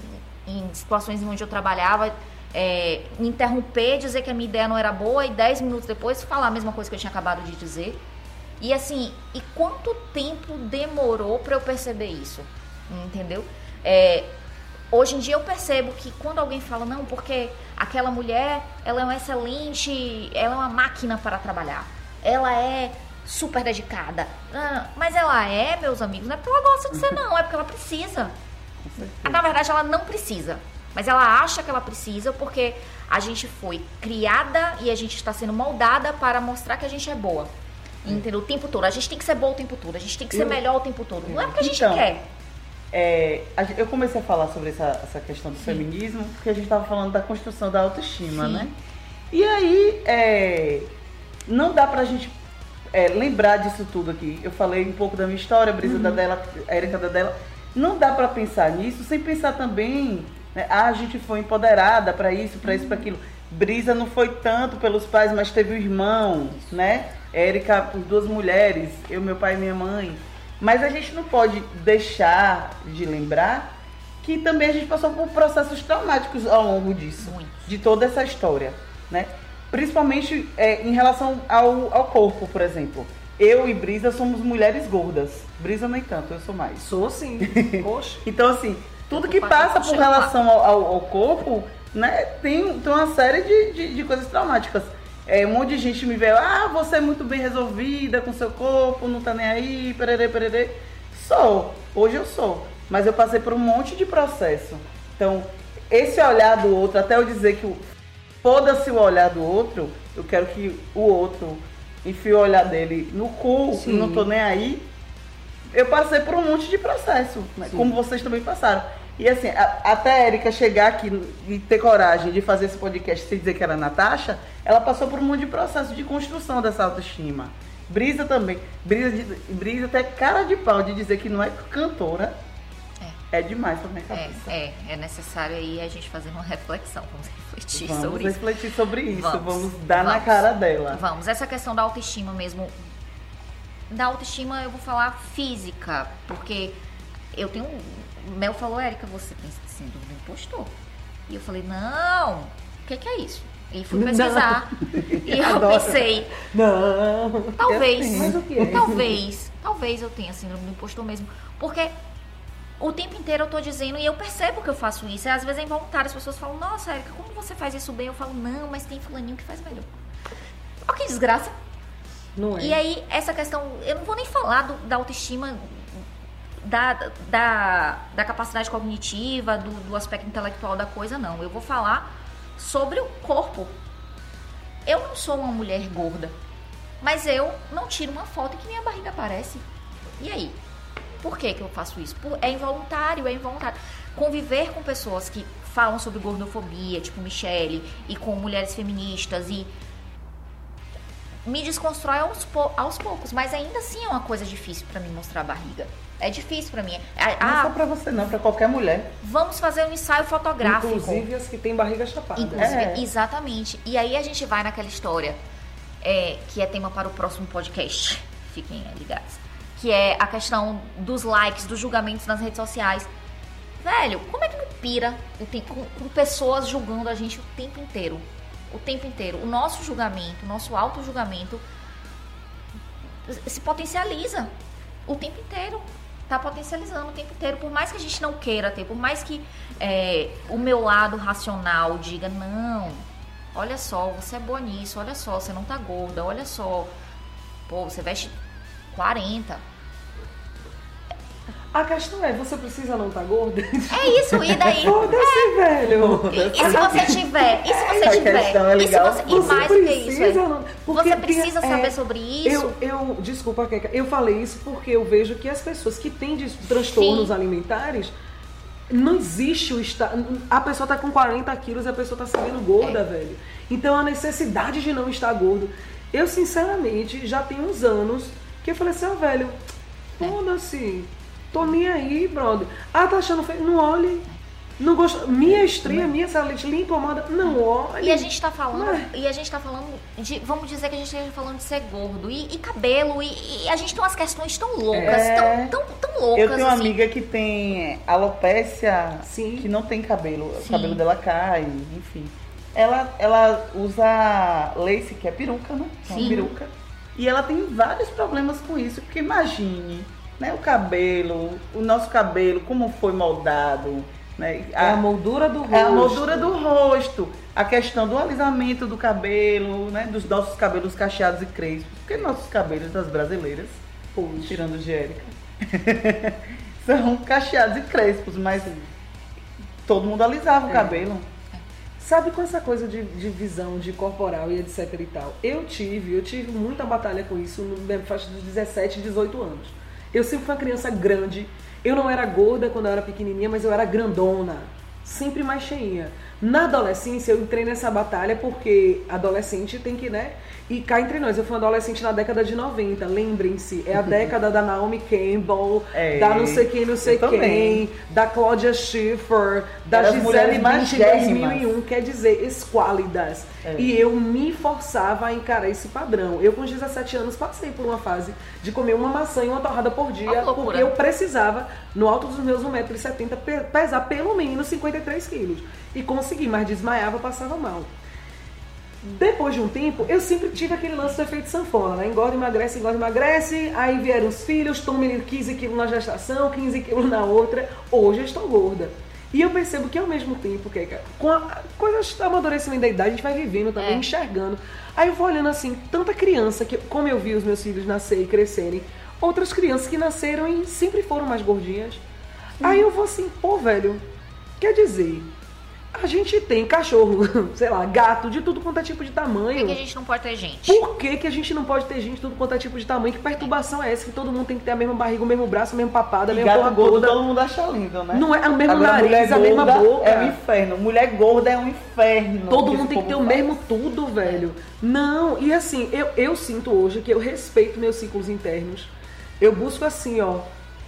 [0.47, 2.13] em situações em onde eu trabalhava.
[2.55, 6.23] é, me interromper, dizer que a minha ideia não era boa e 10 minutos depois
[6.23, 7.99] falar a mesma coisa que eu tinha acabado de dizer.
[8.63, 12.41] E assim, e quanto tempo demorou para eu perceber isso?
[13.05, 13.45] Entendeu?
[13.85, 14.25] É,
[14.91, 19.05] hoje em dia eu percebo que quando alguém fala, não, porque aquela mulher, ela é
[19.05, 21.85] uma excelente, ela é uma máquina para trabalhar.
[22.23, 22.93] Ela é
[23.25, 24.27] super dedicada.
[24.55, 27.43] Ah, mas ela é, meus amigos, não é porque ela gosta de ser, não, é
[27.43, 28.31] porque ela precisa.
[29.29, 30.59] Na verdade, ela não precisa.
[30.95, 32.75] Mas ela acha que ela precisa porque
[33.11, 37.11] a gente foi criada e a gente está sendo moldada para mostrar que a gente
[37.11, 37.47] é boa.
[38.05, 38.39] Entendeu?
[38.39, 38.85] O tempo todo.
[38.85, 39.97] A gente tem que ser boa o tempo todo.
[39.97, 41.29] A gente tem que ser Eu- melhor o tempo todo.
[41.29, 42.25] Não é porque a gente Então, quer.
[42.93, 43.43] É,
[43.77, 47.13] eu comecei a falar sobre essa, essa questão do feminismo porque a gente estava falando
[47.13, 48.53] da construção da autoestima, Sim.
[48.53, 48.69] né?
[49.33, 50.81] E aí, é,
[51.49, 52.31] não dá pra gente
[52.93, 54.39] é, lembrar disso tudo aqui.
[54.43, 57.37] Eu falei um pouco da minha história, a Brisa da dela, a Erika da dela.
[57.75, 60.67] Não dá pra pensar nisso sem pensar também, né?
[60.71, 63.19] Ah, a gente foi empoderada pra isso, pra isso, pra aquilo.
[63.51, 67.09] Brisa não foi tanto pelos pais, mas teve o irmão, né?
[67.33, 70.17] Érica duas mulheres, eu, meu pai e minha mãe.
[70.61, 73.75] Mas a gente não pode deixar de lembrar
[74.23, 77.49] que também a gente passou por processos traumáticos ao longo disso, Muito.
[77.69, 78.73] de toda essa história,
[79.11, 79.27] né?
[79.71, 83.07] Principalmente é, em relação ao, ao corpo, por exemplo.
[83.39, 85.31] Eu e Brisa somos mulheres gordas.
[85.61, 86.81] Brisa nem tanto, eu sou mais.
[86.83, 87.39] Sou sim.
[87.85, 88.19] Oxe.
[88.27, 88.77] Então, assim,
[89.11, 91.63] tudo que passa por relação ao, ao- ao corpo,
[91.95, 94.83] né, tem, tem uma série de, de, de coisas traumáticas.
[95.27, 98.51] É, um monte de gente me vê, ah, você é muito bem resolvida com seu
[98.51, 100.71] corpo, não tá nem aí, pererê, pererê.
[101.27, 102.65] Sou, hoje eu sou.
[102.89, 104.77] Mas eu passei por um monte de processo.
[105.17, 105.43] Então,
[105.91, 107.75] esse olhar do outro, até eu dizer que
[108.41, 111.59] foda-se o olhar do outro, eu quero que o outro
[112.05, 113.95] enfie o olhar dele no cu, Sim.
[113.95, 114.81] não tô nem aí,
[115.75, 117.69] eu passei por um monte de processo, né?
[117.73, 118.83] Como vocês também passaram.
[119.19, 121.09] E assim, a- até a Erika chegar aqui
[121.49, 125.19] e ter coragem de fazer esse podcast sem dizer que era Natasha, ela passou por
[125.19, 127.51] um monte de processo de construção dessa autoestima.
[127.89, 128.59] Brisa também.
[128.85, 132.35] Brisa, de- Brisa até cara de pau de dizer que não é cantora.
[133.33, 134.51] É, demais pra minha É, cabeça.
[134.51, 137.03] é, é necessário aí a gente fazer uma reflexão.
[137.11, 138.35] Vamos refletir Vamos sobre isso.
[138.35, 140.25] refletir sobre isso, vamos, Vamos, dar na vamos.
[140.25, 140.97] cara dela.
[141.01, 142.71] Vamos, essa questão da autoestima mesmo.
[143.91, 146.73] Da autoestima eu vou falar física, porque
[147.37, 147.67] eu tenho.
[148.31, 150.65] Mel falou, Érica, você tem síndrome do impostor.
[151.29, 153.43] E eu falei, não, o que, que é isso?
[153.73, 154.07] E fui Não.
[154.07, 154.71] pesquisar.
[155.27, 155.75] E eu Adoro.
[155.75, 157.43] pensei, Não.
[157.57, 158.67] talvez, é?
[158.73, 161.27] talvez, talvez eu tenha síndrome do impostor mesmo.
[161.59, 161.89] Porque
[162.79, 165.27] o tempo inteiro eu tô dizendo, e eu percebo que eu faço isso.
[165.27, 168.07] E às vezes é involuntário, as pessoas falam, nossa, Érica, como você faz isso bem?
[168.07, 169.83] Eu falo, não, mas tem fulaninho que faz melhor.
[170.89, 171.51] Olha que desgraça.
[172.37, 172.63] Não é.
[172.63, 175.57] E aí, essa questão, eu não vou nem falar do- da autoestima,
[176.67, 176.95] da,
[177.29, 181.43] da, da capacidade cognitiva, do, do aspecto intelectual da coisa, não.
[181.43, 182.13] Eu vou falar
[182.59, 183.67] sobre o corpo.
[184.87, 186.31] Eu não sou uma mulher gorda,
[187.03, 189.61] mas eu não tiro uma foto que minha barriga aparece.
[190.21, 190.55] E aí?
[191.23, 192.15] Por que, que eu faço isso?
[192.17, 193.79] Por- é involuntário, é involuntário.
[194.15, 199.67] Conviver com pessoas que falam sobre gordofobia, tipo Michelle, e com mulheres feministas, e
[201.47, 205.09] me desconstrói aos, pou- aos poucos, mas ainda assim é uma coisa difícil pra mim
[205.11, 205.87] mostrar a barriga.
[206.19, 206.99] É difícil pra mim.
[207.17, 209.13] É- Não é só Ah, pra você não, pra qualquer mulher.
[209.23, 210.95] vamos fazer um ensaio fotográfico.
[210.95, 212.41] Inclusive as que têm barriga chapada.
[212.63, 212.99] É.
[213.01, 213.79] exatamente.
[213.85, 215.35] E aí a gente vai naquela história
[216.03, 218.23] é, que é tema para o próximo podcast.
[218.55, 219.35] Fiquem ligados.
[219.79, 223.07] Que é a questão dos likes, dos julgamentos nas redes sociais.
[223.85, 225.15] Velho, como é que não pira
[225.69, 228.19] com, com pessoas julgando a gente o tempo inteiro?
[228.73, 229.39] O tempo inteiro.
[229.43, 231.61] O nosso julgamento, o nosso auto-julgamento
[233.47, 234.49] se potencializa
[235.07, 235.81] o tempo inteiro.
[236.29, 237.57] Tá potencializando o tempo inteiro.
[237.59, 239.45] Por mais que a gente não queira ter, por mais que
[239.79, 242.91] é, o meu lado racional diga, não,
[243.55, 246.87] olha só, você é boa nisso, olha só, você não tá gorda, olha só,
[247.69, 248.29] pô, você veste
[248.97, 249.76] 40.
[251.77, 253.61] A questão é, você precisa não estar gorda?
[253.61, 254.81] É isso, e daí?
[254.87, 256.21] Foda-se, velho.
[256.33, 257.63] E, e se você tiver?
[257.67, 258.35] E se você tiver?
[258.35, 259.13] é e, se legal.
[259.13, 260.33] você, e Você mais do que isso, é,
[260.87, 262.49] você precisa tem- saber é, sobre isso.
[262.49, 266.39] Eu, eu, desculpa, Keka, eu falei isso porque eu vejo que as pessoas que têm
[266.67, 267.35] transtornos Sim.
[267.35, 268.11] alimentares,
[268.91, 270.15] não existe o estar.
[270.49, 273.05] A pessoa tá com 40 quilos e a pessoa tá se vendo gorda, É.
[273.05, 273.37] velho.
[273.71, 275.69] Então a necessidade de não estar gordo.
[276.11, 278.25] Eu, sinceramente, já tenho uns anos
[278.65, 279.51] que eu falei assim, ó, velho,
[280.19, 281.05] foda-se.
[281.57, 282.67] Tô nem aí, brother.
[282.93, 283.65] Ah, tá achando feio?
[283.65, 284.21] Não olhe.
[284.79, 285.27] Não gosto.
[285.27, 287.25] Minha estria, minha celulite lhe incomoda.
[287.31, 288.09] Não olhe.
[288.09, 289.87] E a gente tá falando, Mas- e a gente tá falando
[290.19, 293.29] de, vamos dizer que a gente esteja falando de ser gordo e, e cabelo, e,
[293.65, 295.35] e a gente tem umas questões tão loucas, É.
[295.35, 296.81] tão, tão, tão loucas Eu tenho uma assim.
[296.83, 299.57] amiga que tem alopécia, Sim.
[299.63, 300.51] que não tem cabelo.
[300.59, 300.69] O Sim.
[300.73, 301.67] cabelo dela cai,
[301.97, 302.27] enfim.
[302.75, 305.87] Ela, ela usa lace, que é peruca, né?
[306.07, 306.29] Que É uma Sim.
[306.29, 306.69] peruca.
[307.17, 310.05] E ela tem vários problemas com isso, porque imagine,
[310.39, 310.53] né?
[310.53, 314.05] O cabelo, o nosso cabelo, como foi moldado,
[314.39, 314.65] né?
[314.73, 315.75] É a moldura do rosto.
[315.75, 320.07] É a moldura do rosto, a questão do alisamento do cabelo, né?
[320.11, 321.93] Dos nossos cabelos cacheados e crespos.
[322.01, 323.67] Porque nossos cabelos das brasileiras,
[324.15, 324.47] Poxa.
[324.47, 325.23] tirando Érica,
[326.85, 328.63] são cacheados e crespos, mas
[329.87, 330.73] todo mundo alisava o É.
[330.73, 331.19] cabelo.
[331.99, 335.35] Sabe com essa coisa de, de visão, de corporal e etc e tal?
[335.43, 339.67] Eu tive, eu tive muita batalha com isso no minha faixa dos 17, 18 anos.
[340.17, 341.47] Eu sempre fui uma criança grande.
[341.85, 344.57] Eu não era gorda quando eu era pequenininha, mas eu era grandona.
[345.05, 346.11] Sempre mais cheinha.
[346.41, 350.33] Na adolescência, eu entrei nessa batalha porque adolescente tem que, né?
[350.69, 354.03] E cá entre nós, eu fui uma adolescente na década de 90, lembrem-se, é a
[354.03, 357.41] década da Naomi Campbell, É, da não sei quem, não sei eu também.
[357.41, 361.51] quem, da Claudia Schiffer, da Eram as Gisele mulheres Bündchen em magérrimas.
[361.61, 363.45] 2001, quer dizer, esquálidas.
[363.65, 363.77] É.
[363.79, 366.41] E eu me forçava a encarar esse padrão.
[366.43, 369.91] Eu, com 17 anos, passei por uma fase de comer uma maçã e uma torrada
[369.91, 375.27] por dia, porque eu precisava, no alto dos meus 1,70m, pe- pesar pelo menos 53
[375.29, 375.59] quilos.
[375.97, 377.83] E consegui, mas desmaiava, passava mal.
[379.03, 382.09] Depois de um tempo, eu sempre tive aquele lance do efeito sanfona, né?
[382.09, 383.73] Engorda, emagrece, engorda, emagrece.
[383.75, 387.69] Aí vieram os filhos, tome 15 quilos na gestação, 15 quilos na outra.
[387.91, 388.91] Hoje eu estou gorda.
[389.33, 390.87] E eu percebo que ao mesmo tempo, que
[391.19, 393.95] com a coisas do amadurecimento da idade, a gente vai vivendo também, É.
[393.95, 394.59] enxergando.
[394.97, 398.21] Aí eu vou olhando assim, tanta criança, que como eu vi os meus filhos nascer
[398.23, 398.83] e crescerem,
[399.21, 401.95] outras crianças que nasceram e sempre foram mais gordinhas.
[402.63, 404.01] Aí eu vou assim, pô, velho,
[404.59, 405.23] quer dizer,
[406.03, 409.59] a gente tem cachorro, sei lá, gato, de tudo quanto é tipo de Por tamanho.
[409.61, 410.67] que, que a gente não pode ter gente?
[410.67, 412.85] Por que, que a gente não pode ter gente de tudo quanto é tipo de
[412.85, 413.15] tamanho?
[413.15, 414.05] Que perturbação é essa?
[414.05, 416.33] Que todo mundo tem que ter a mesma barriga, o mesmo braço, a mesma papada,
[416.33, 417.07] a mesma gato porra gordo toda.
[417.09, 418.15] todo mundo acha lindo, né?
[418.15, 420.09] Não é o mesmo Agora, nariz, mulher a mesma gorda boca.
[420.11, 420.79] É um inferno.
[420.79, 422.47] Mulher gorda é um inferno.
[422.49, 423.29] Todo mundo tem que ter o faz.
[423.29, 424.55] mesmo tudo, velho.
[424.83, 428.89] Não, e assim, eu, eu sinto hoje que eu respeito meus ciclos internos.
[429.41, 430.41] Eu busco assim, ó,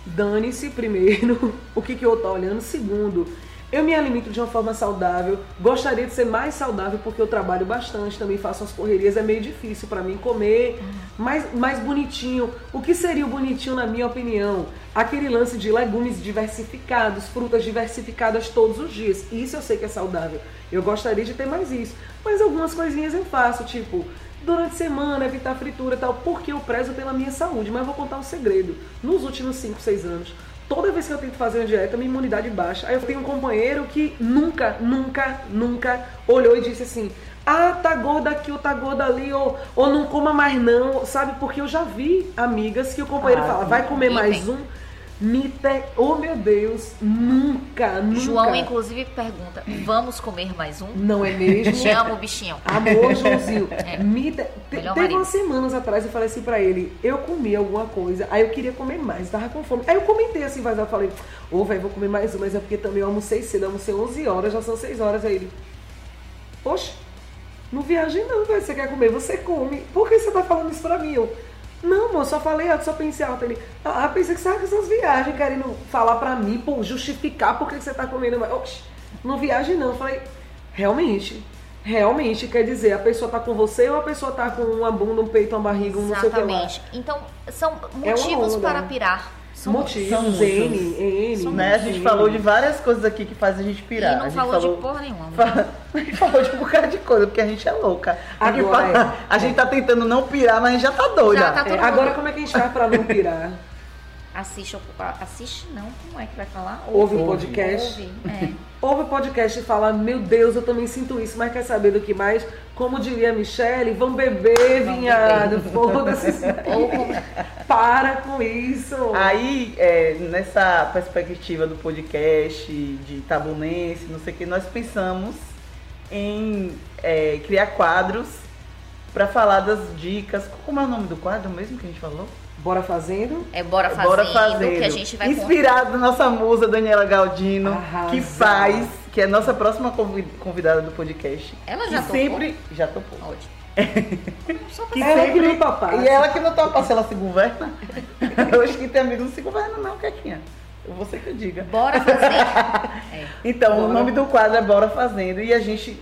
[0.07, 2.61] dane-se primeiro o que, que eu tô olhando.
[2.61, 3.27] Segundo,
[3.71, 5.39] eu me alimento de uma forma saudável.
[5.61, 9.17] Gostaria de ser mais saudável porque eu trabalho bastante, também faço as correrias.
[9.17, 10.83] É meio difícil pra mim comer
[11.19, 12.51] mais, mais bonitinho.
[12.73, 14.67] O que seria o bonitinho, na minha opinião?
[14.95, 19.31] Aquele lance de legumes diversificados, frutas diversificadas todos os dias.
[19.31, 20.41] Isso eu sei que é saudável.
[20.73, 21.95] Eu gostaria de ter mais isso.
[22.25, 24.05] Mas algumas coisinhas eu faço, tipo,
[24.43, 27.71] durante a semana, evitar fritura e tal, porque eu prezo pela minha saúde.
[27.71, 28.75] Mas eu vou contar um segredo.
[29.03, 30.33] Nos últimos 5, 6 anos,
[30.69, 32.87] toda vez que eu tento fazer uma dieta, minha imunidade baixa.
[32.87, 37.11] Aí eu tenho um companheiro que nunca, nunca, nunca olhou e disse assim:
[37.47, 41.37] ah, tá gorda aqui ou tá gorda ali, ou, ou não coma mais não, sabe?
[41.41, 44.59] Porque eu já vi amigas que o companheiro Ah, fala, vai comer mais um.
[45.21, 45.83] Me te...
[45.97, 48.21] Oh meu Deus, nunca, nunca.
[48.21, 50.87] João, inclusive, pergunta: vamos comer mais um?
[50.95, 51.73] Não é mesmo?
[51.73, 52.57] Te amo, bichinho.
[52.65, 53.69] Amor, Joãozinho.
[53.85, 53.97] É.
[53.97, 54.45] Me de...
[54.45, 55.17] te- Melhor Teve marido.
[55.17, 58.71] umas semanas atrás eu falei assim pra ele, eu comi alguma coisa, aí eu queria
[58.71, 59.83] comer mais, tava com fome.
[59.89, 61.11] Aí eu comentei assim, mas eu falei,
[61.51, 63.93] ô velho, vou comer mais um, mas é porque também eu almocei cedo, eu almocei
[63.95, 65.25] 11 horas, já são 6 horas.
[65.25, 65.51] Aí ele,
[66.63, 66.93] poxa,
[67.73, 69.79] não viaje não, velho, você quer comer, você come.
[69.93, 71.15] Por que você tá falando isso pra mim?
[71.15, 71.35] Eu,
[71.83, 73.45] não, amor, só falei só pensei alto.
[73.45, 77.59] Ele, ah, pensei que você tava com essas viagens, querendo falar pra mim, pô, justificar
[77.59, 78.53] por que você tá comendo mais.
[78.53, 78.83] Oxi,
[79.25, 79.89] não viaje não.
[79.89, 80.21] Eu falei,
[80.73, 81.43] realmente,
[81.85, 85.23] realmente, quer dizer, a pessoa tá com você ou a pessoa tá com uma bunda,
[85.23, 86.45] um peito, uma barriga, um não sei o que lá.
[86.45, 86.83] Exatamente.
[86.93, 87.19] Então,
[87.51, 88.69] são É motivos onda.
[88.69, 89.38] para pirar.
[89.59, 90.45] São Motivos, São.
[90.45, 91.37] N, N.
[91.37, 91.75] São Né?
[91.75, 94.17] A gente falou de várias coisas aqui que fazem a gente E pirar.
[94.17, 95.27] não a gente falou, de porra nenhuma.
[95.95, 98.17] A gente falou de um bocado de coisa, porque a gente é louca.
[98.39, 99.25] A gente, Agora fala- é.
[99.29, 101.41] a gente tá tentando não pirar, mas a gente já tá doida.
[101.41, 103.51] Já tá É, agora como é que a gente faz pra não pirar?
[104.39, 104.81] Assiste, o-
[105.21, 106.85] assiste não, como é que vai falar?
[106.87, 107.47] Ouve o Ouve.
[107.47, 108.01] podcast.
[108.01, 108.13] Ouve,
[108.45, 108.49] é.
[108.81, 112.01] Ouve o podcast e fala, meu Deus, eu também sinto isso, mas quer saber do
[112.01, 112.47] que mais?
[112.77, 116.33] Como diria a Michelle, vão beber, Vão vinhado, foda-se.
[117.67, 118.95] Para com isso.
[119.15, 125.35] Aí, é, nessa perspectiva do podcast, de tabunense, não sei o que, nós pensamos
[126.13, 126.73] em
[127.03, 128.29] é, criar quadros
[129.19, 130.45] para falar das dicas.
[130.65, 132.29] Como é o nome do quadro mesmo que a gente falou?
[132.59, 133.45] Bora fazendo?
[133.53, 134.79] É Bora Fazendo, Bora fazendo.
[134.79, 138.11] que a gente vai Inspirado na nossa musa Daniela Galdino, Arrasa.
[138.11, 141.53] que faz, que é a nossa próxima convi- convidada do podcast.
[141.67, 142.17] Ela que já topou?
[142.17, 143.19] sempre já topou.
[143.29, 143.59] Ótimo.
[144.71, 145.97] Só pra Que Ela que sempre não topasse.
[145.97, 147.71] E ela que não topa se ela se governa.
[148.59, 150.41] Hoje que tem amigo não se governa não, Quequinha.
[150.97, 151.65] Você que eu diga.
[151.65, 152.29] Bora fazer.
[153.13, 153.27] É.
[153.45, 153.93] Então, o Bora.
[153.95, 155.99] nome do quadro é Bora Fazendo e a gente,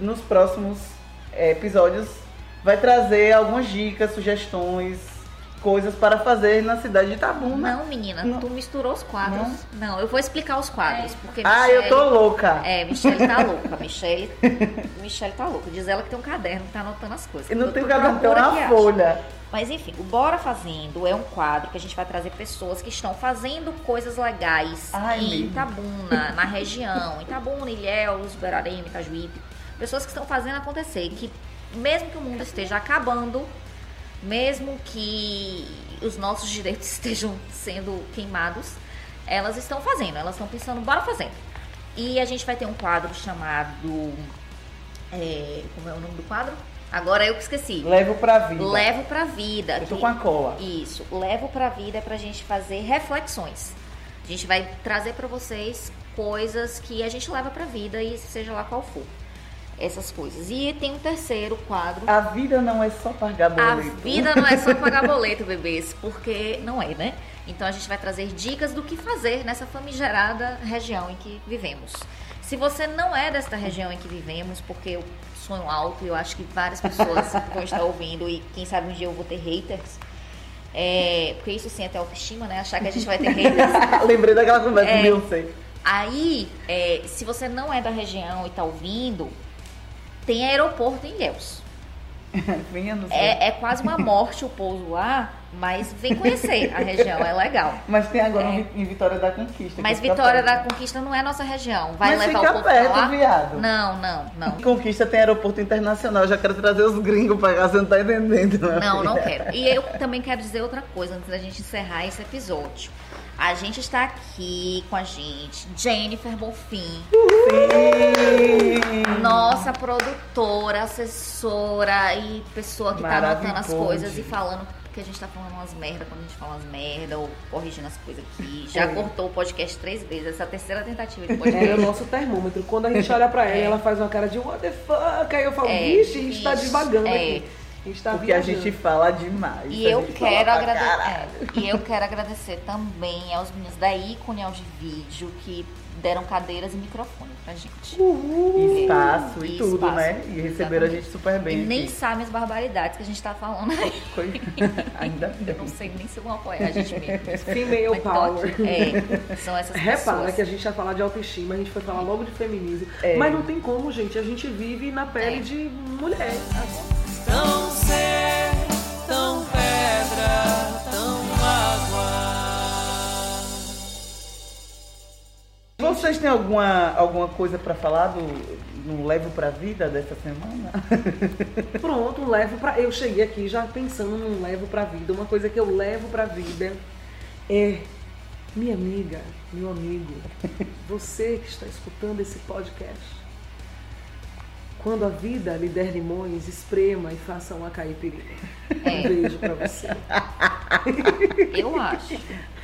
[0.00, 0.78] nos próximos
[1.32, 2.08] é, episódios,
[2.64, 4.98] vai trazer algumas dicas, sugestões,
[5.62, 7.76] coisas para fazer na cidade de Itabuna.
[7.76, 8.38] Não, menina, Não.
[8.38, 9.48] tu misturou os quadros.
[9.72, 12.60] Não, eu vou explicar os quadros, porque Ah, Michele- eu tô louca.
[12.64, 13.76] É, Michelle tá louca.
[13.76, 14.30] Michelle,
[15.02, 15.68] Michelle tá louca.
[15.70, 17.50] Diz ela que tem um caderno que tá anotando as coisas.
[17.50, 18.68] Eu não tô cabelo, tem uma que acha.
[18.68, 19.20] folha.
[19.50, 22.90] Mas enfim, o Bora Fazendo é um quadro que a gente vai trazer pessoas que
[22.90, 25.44] estão fazendo coisas legais Ai, em.
[25.46, 27.20] Itabuna, na região.
[27.22, 29.40] Itabuna, Ilhéus, Guararema, Itajuípe.
[29.78, 31.08] Pessoas que estão fazendo acontecer.
[31.08, 31.32] Que
[31.74, 33.46] mesmo que o mundo esteja acabando,
[34.22, 35.66] mesmo que
[36.02, 38.72] os nossos direitos estejam sendo queimados,
[39.26, 40.16] elas estão fazendo.
[40.16, 41.32] Elas estão pensando, bora fazendo.
[41.96, 44.12] E a gente vai ter um quadro chamado...
[45.12, 46.54] é, como é o nome do quadro?
[46.90, 47.82] Agora eu que esqueci.
[47.84, 48.64] Levo pra vida.
[48.64, 49.78] Levo pra vida.
[49.78, 50.56] Eu tô com a cola.
[50.60, 53.74] Isso, levo pra vida é pra gente fazer reflexões
[54.24, 58.52] A gente vai trazer para vocês coisas que a gente leva pra vida e seja
[58.52, 59.02] lá qual for.
[59.80, 60.50] Essas coisas.
[60.50, 62.02] E tem um terceiro quadro.
[62.08, 63.96] A vida não é só pagar A boleto.
[63.98, 67.14] vida não é só pagar boleto, bebês, porque não é, né?
[67.46, 71.92] Então a gente vai trazer dicas do que fazer nessa famigerada região em que vivemos.
[72.42, 75.04] Se você não é desta região em que vivemos, porque eu
[75.46, 78.92] sonho alto e eu acho que várias pessoas vão estar ouvindo e quem sabe um
[78.92, 79.98] dia eu vou ter haters.
[80.74, 82.60] É, porque isso sim é até autoestima, né?
[82.60, 83.70] Achar que a gente vai ter haters.
[84.06, 84.96] Lembrei daquela conversa É.
[84.98, 85.46] do Beyoncé.
[85.84, 89.28] Aí, é, se você não é da região e tá ouvindo,
[90.28, 91.62] tem aeroporto em Ilhéus.
[93.10, 97.72] É, é quase uma morte o pouso lá, mas vem conhecer a região, é legal.
[97.88, 98.66] Mas tem agora É.
[98.76, 99.80] em Vitória da Conquista.
[99.80, 100.58] Mas Vitória da.
[100.58, 101.94] Conquista não é nossa região.
[101.94, 103.08] Vai Mas levar fica o povo perto, lá?
[103.08, 103.58] viado.
[103.58, 104.50] Não, não, não.
[104.60, 106.24] Conquista tem aeroporto internacional.
[106.24, 108.58] Eu já quero trazer os gringos pra cá, você não tá entendendo.
[108.58, 109.26] minha Não, não filha.
[109.44, 109.56] quero.
[109.56, 112.90] E eu também quero dizer outra coisa antes da gente encerrar esse episódio.
[113.38, 117.04] A gente está aqui com a gente, Jennifer Bonfim,
[119.22, 125.20] nossa produtora, assessora e pessoa que tá anotando as coisas e falando que a gente
[125.20, 128.66] tá falando umas merda quando a gente fala umas merda ou corrigindo as coisas aqui.
[128.68, 128.86] Já É.
[128.88, 131.80] cortou o podcast três vezes, essa é a terceira tentativa de Ela é podcast.
[131.80, 132.62] o nosso termômetro.
[132.64, 133.62] Quando a gente olha pra ela, É.
[133.62, 135.36] ela faz uma cara de what the fuck.
[135.36, 137.14] Aí eu falo, É, vixe, a gente tá devagando é.
[137.14, 137.44] aqui.
[137.84, 138.62] A gente tá Porque a viajando.
[138.64, 139.66] gente fala demais.
[139.70, 140.84] E a eu quero agradecer.
[140.88, 141.28] caralho.
[141.54, 145.64] E eu quero agradecer também aos meninos da Ícone Áudio e Vídeo que
[146.02, 148.00] deram cadeiras e microfone pra gente.
[148.00, 148.78] Uhul.
[148.82, 149.94] Espaço e, E tudo, espaço.
[149.96, 150.22] né?
[150.28, 150.94] E receberam a Exatamente.
[151.02, 151.58] gente super bem.
[151.62, 151.90] E nem aqui.
[151.92, 153.90] sabem as barbaridades que a gente tá falando aí.
[154.14, 154.40] Foi-
[155.00, 155.56] Ainda Eu bem.
[155.56, 157.38] não sei nem se vão apoiar a gente mesmo.
[157.38, 158.44] Female Mas tô power.
[158.50, 158.62] aqui.
[158.68, 160.34] É, são essas Repara pessoas.
[160.36, 162.86] que a gente vai falar de autoestima, a gente foi falar logo de feminismo.
[163.02, 163.16] É.
[163.16, 164.16] Mas não tem como, gente.
[164.18, 165.40] A gente vive na pele É.
[165.40, 165.54] de
[166.00, 166.32] mulher.
[167.26, 168.52] Tão ser,
[169.06, 172.08] tão pedra, tão água.
[175.78, 180.72] Vocês têm alguma, alguma coisa pra falar do no Levo pra Vida dessa semana?
[181.80, 182.80] Pronto, um levo pra.
[182.80, 185.12] Eu cheguei aqui já pensando num levo pra vida.
[185.12, 186.72] Uma coisa que eu levo pra vida
[187.50, 187.80] é
[188.56, 189.20] minha amiga,
[189.52, 190.12] meu amigo,
[190.88, 193.17] você que está escutando esse podcast.
[194.82, 198.22] Quando a vida lhe der limões, esprema e faça uma caipirinha.
[198.84, 198.90] É.
[198.90, 199.88] Um beijo pra você.
[201.54, 202.14] Eu acho.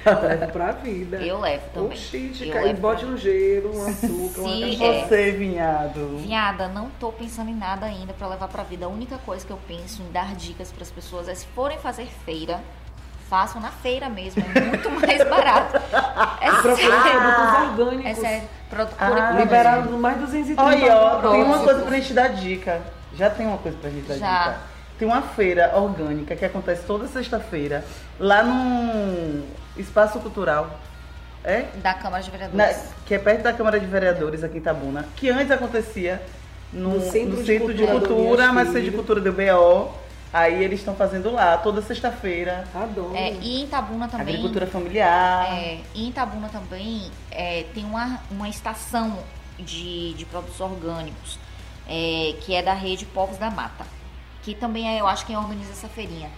[0.06, 1.16] Levo pra vida.
[1.16, 1.88] Eu levo também.
[1.90, 4.84] Oxi, de ca- e bote um gelo, um açúcar, uma Sim, cachaça.
[4.84, 5.08] é.
[5.08, 6.18] Você, vinhado.
[6.18, 8.84] Vinhada, não tô pensando em nada ainda pra levar pra vida.
[8.86, 12.06] A única coisa que eu penso em dar dicas pras pessoas é se forem fazer
[12.26, 12.60] feira,
[13.30, 15.76] façam na feira mesmo, é muito mais barato.
[16.40, 17.20] É Procure sério.
[17.20, 18.06] produtos orgânicos.
[18.06, 18.48] É sério.
[18.74, 19.32] Procure Ah.
[19.38, 22.80] Liberaram mais 230 Olha, ó, tem uma coisa pra gente dar dica.
[23.14, 24.42] Já tem uma coisa pra gente dar Já.
[24.48, 24.56] dica.
[24.98, 27.84] Tem uma feira orgânica que acontece toda sexta-feira,
[28.18, 29.42] lá no
[29.76, 30.78] Espaço Cultural.
[31.42, 31.64] É?
[31.82, 32.76] Da Câmara de Vereadores.
[32.76, 36.22] Na- que é perto da Câmara de Vereadores aqui em Itabuna, que antes acontecia
[36.72, 39.20] no, No no Centro Centro, de de Cultura Cultura, Donias mas o Centro de Cultura
[39.20, 40.03] do BO.
[40.34, 42.66] Aí eles estão fazendo lá, toda sexta-feira.
[42.74, 43.14] Adoro.
[43.14, 44.26] É, e em Itabuna também.
[44.26, 45.46] Agricultura familiar.
[45.56, 49.16] É, e em Itabuna também é, tem uma, uma estação
[49.60, 51.38] de, de produtos orgânicos,
[51.88, 53.86] é, que é da rede Povos da Mata,
[54.42, 56.28] que também é, eu acho, quem organiza essa feirinha.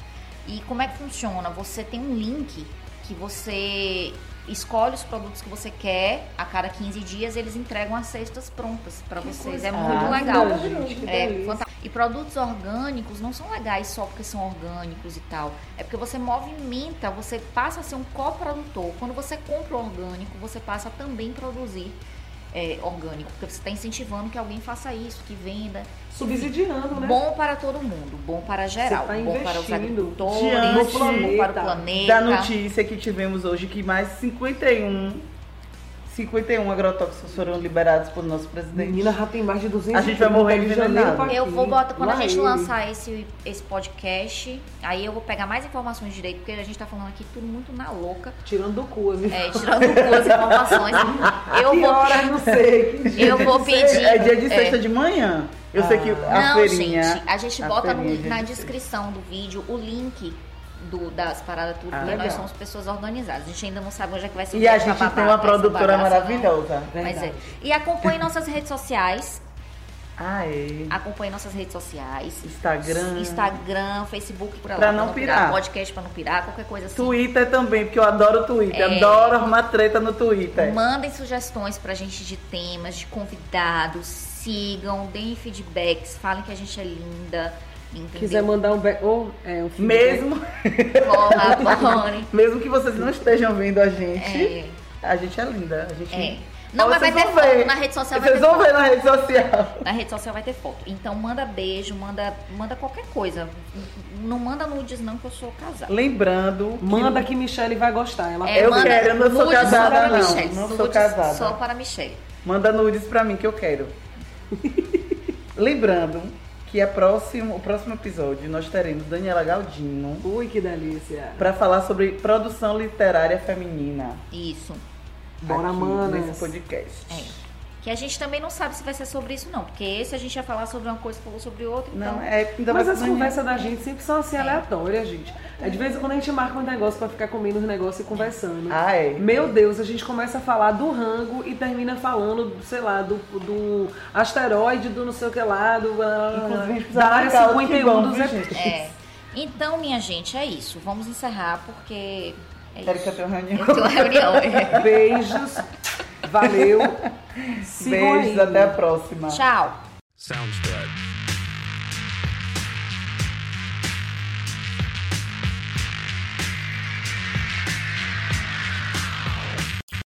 [0.46, 1.48] E como é que funciona?
[1.48, 2.66] Você tem um link
[3.04, 4.12] que você
[4.48, 9.02] escolhe os produtos que você quer, a cada 15 dias eles entregam as cestas prontas
[9.08, 9.64] para vocês.
[9.64, 10.58] É muito Ah, legal.
[10.58, 11.66] gente, É.
[11.82, 15.52] E produtos orgânicos não são legais só porque são orgânicos e tal.
[15.78, 18.90] É porque você movimenta, você passa a ser um coprodutor.
[18.98, 21.92] Quando você compra orgânico, você passa a também produzir
[22.56, 23.30] é, orgânico.
[23.32, 25.82] Porque você está incentivando que alguém faça isso, que venda.
[26.10, 27.06] Subsidiando, né?
[27.06, 29.06] Bom para todo mundo, bom para geral.
[29.06, 32.06] Tá bom para os agricultores, diante bom para o planeta.
[32.06, 35.12] Da notícia que tivemos hoje que mais 51,
[36.16, 38.88] 51 agrotóxicos foram liberados por nosso presidente.
[38.88, 41.92] Menina, já tem mais de 200 A gente vai morrer de janeiro Eu vou botar,
[41.92, 42.40] quando a Lá gente ele.
[42.40, 46.86] lançar esse, esse podcast, aí eu vou pegar mais informações direito, porque a gente tá
[46.86, 49.30] falando aqui tudo muito na louca, Tirando do cu, viu?
[49.30, 50.96] é, tirando duas informações.
[51.62, 51.90] Eu que vou.
[51.90, 53.02] horas, não sei.
[53.18, 54.02] Eu vou pedir.
[54.04, 54.48] É dia de é.
[54.48, 55.46] sexta de manhã.
[55.74, 57.02] Eu sei que a Não, feirinha.
[57.02, 60.32] gente, a gente a bota no- é na descrição do vídeo o link
[60.86, 62.26] do, das paradas tudo, Ah, porque legal.
[62.26, 63.42] nós somos pessoas organizadas.
[63.42, 65.24] A gente ainda não sabe onde é que vai ser o E a gente tem
[65.24, 66.10] uma produtora bagaça, não.
[66.10, 66.82] maravilhosa.
[66.94, 67.20] Mas é.
[67.20, 67.32] Verdade.
[67.62, 69.42] E acompanhe nossas redes sociais.
[70.18, 70.86] Ah, é.
[70.88, 72.42] Acompanhe nossas redes sociais.
[72.42, 73.18] Instagram.
[73.18, 75.50] Instagram, Facebook pra, Pra lá, não pirar.
[75.50, 76.94] podcast pra não pirar, qualquer coisa assim.
[76.96, 78.80] Twitter também, porque eu adoro o Twitter.
[78.80, 78.96] É.
[78.96, 80.72] Adoro arrumar treta no Twitter.
[80.72, 86.80] Mandem sugestões pra gente de temas, de convidados, sigam, deem feedbacks, falem que a gente
[86.80, 87.52] é linda,
[87.98, 88.20] entendeu?
[88.20, 89.04] Quiser mandar um back.
[89.04, 89.70] Ou é um.
[89.78, 90.40] Mesmo,
[92.32, 94.64] mesmo que vocês não estejam vendo a gente, É,
[95.02, 95.88] A gente é linda.
[95.90, 96.14] A gente...
[96.14, 96.36] É.
[96.74, 97.34] Não, mas vai ter foto.
[97.40, 97.64] ver.
[97.64, 98.64] Na rede social vai Vocês vão foto.
[98.64, 99.76] ver na rede social.
[99.82, 100.76] Na rede social vai ter foto.
[100.86, 103.48] Então manda beijo, manda, manda qualquer coisa.
[104.20, 105.90] Não manda nudes não, que eu sou casada.
[105.92, 106.76] Lembrando.
[106.78, 108.30] que- Manda que Michelle vai gostar.
[108.32, 110.18] Ela É, Eu manda quero, eu não sou casada, para não.
[110.18, 110.54] Michelle.
[110.54, 111.34] Não sou Nudes casada.
[111.34, 112.16] Só para Michelle.
[112.44, 113.86] Manda nudes pra mim que eu quero.
[115.56, 116.20] Lembrando
[116.76, 121.32] que a próximo, o próximo episódio nós teremos Daniela Galdino Ui, que delícia.
[121.38, 124.14] para falar sobre produção literária feminina.
[124.30, 124.74] Isso.
[125.40, 126.26] Bora, manas.
[126.26, 127.06] Nesse podcast.
[127.10, 127.45] É.
[127.86, 129.62] Que a gente também não sabe se vai ser sobre isso, não.
[129.62, 131.92] Porque esse a gente ia falar sobre uma coisa, falou sobre outra.
[131.94, 135.32] Então, Não, é ainda Mas as conversas da gente sempre são assim aleatórias, gente.
[135.62, 138.04] É de vez em quando a gente marca um negócio pra ficar comendo os negócios
[138.04, 138.68] e conversando.
[138.72, 139.10] Ah, é.
[139.10, 143.18] Meu Deus, a gente começa a falar do rango e termina falando, sei lá, do,
[143.38, 147.84] do asteroide, do não sei o que lá, do, Inclusive, da área marcar outro 51
[147.84, 148.58] bom, dos gente?
[148.58, 148.90] É.
[149.36, 150.80] Então, minha gente, é isso.
[150.84, 152.34] Vamos encerrar porque.
[152.74, 153.58] É Quero que eu tenha reunião.
[153.60, 154.34] Eu tenho uma reunião.
[154.34, 154.80] é.
[154.80, 155.54] Beijos,
[156.30, 156.78] valeu.
[157.84, 158.40] Beijos, aí.
[158.40, 159.28] até a próxima.
[159.28, 159.82] Tchau.
[160.16, 161.05] Soundspread.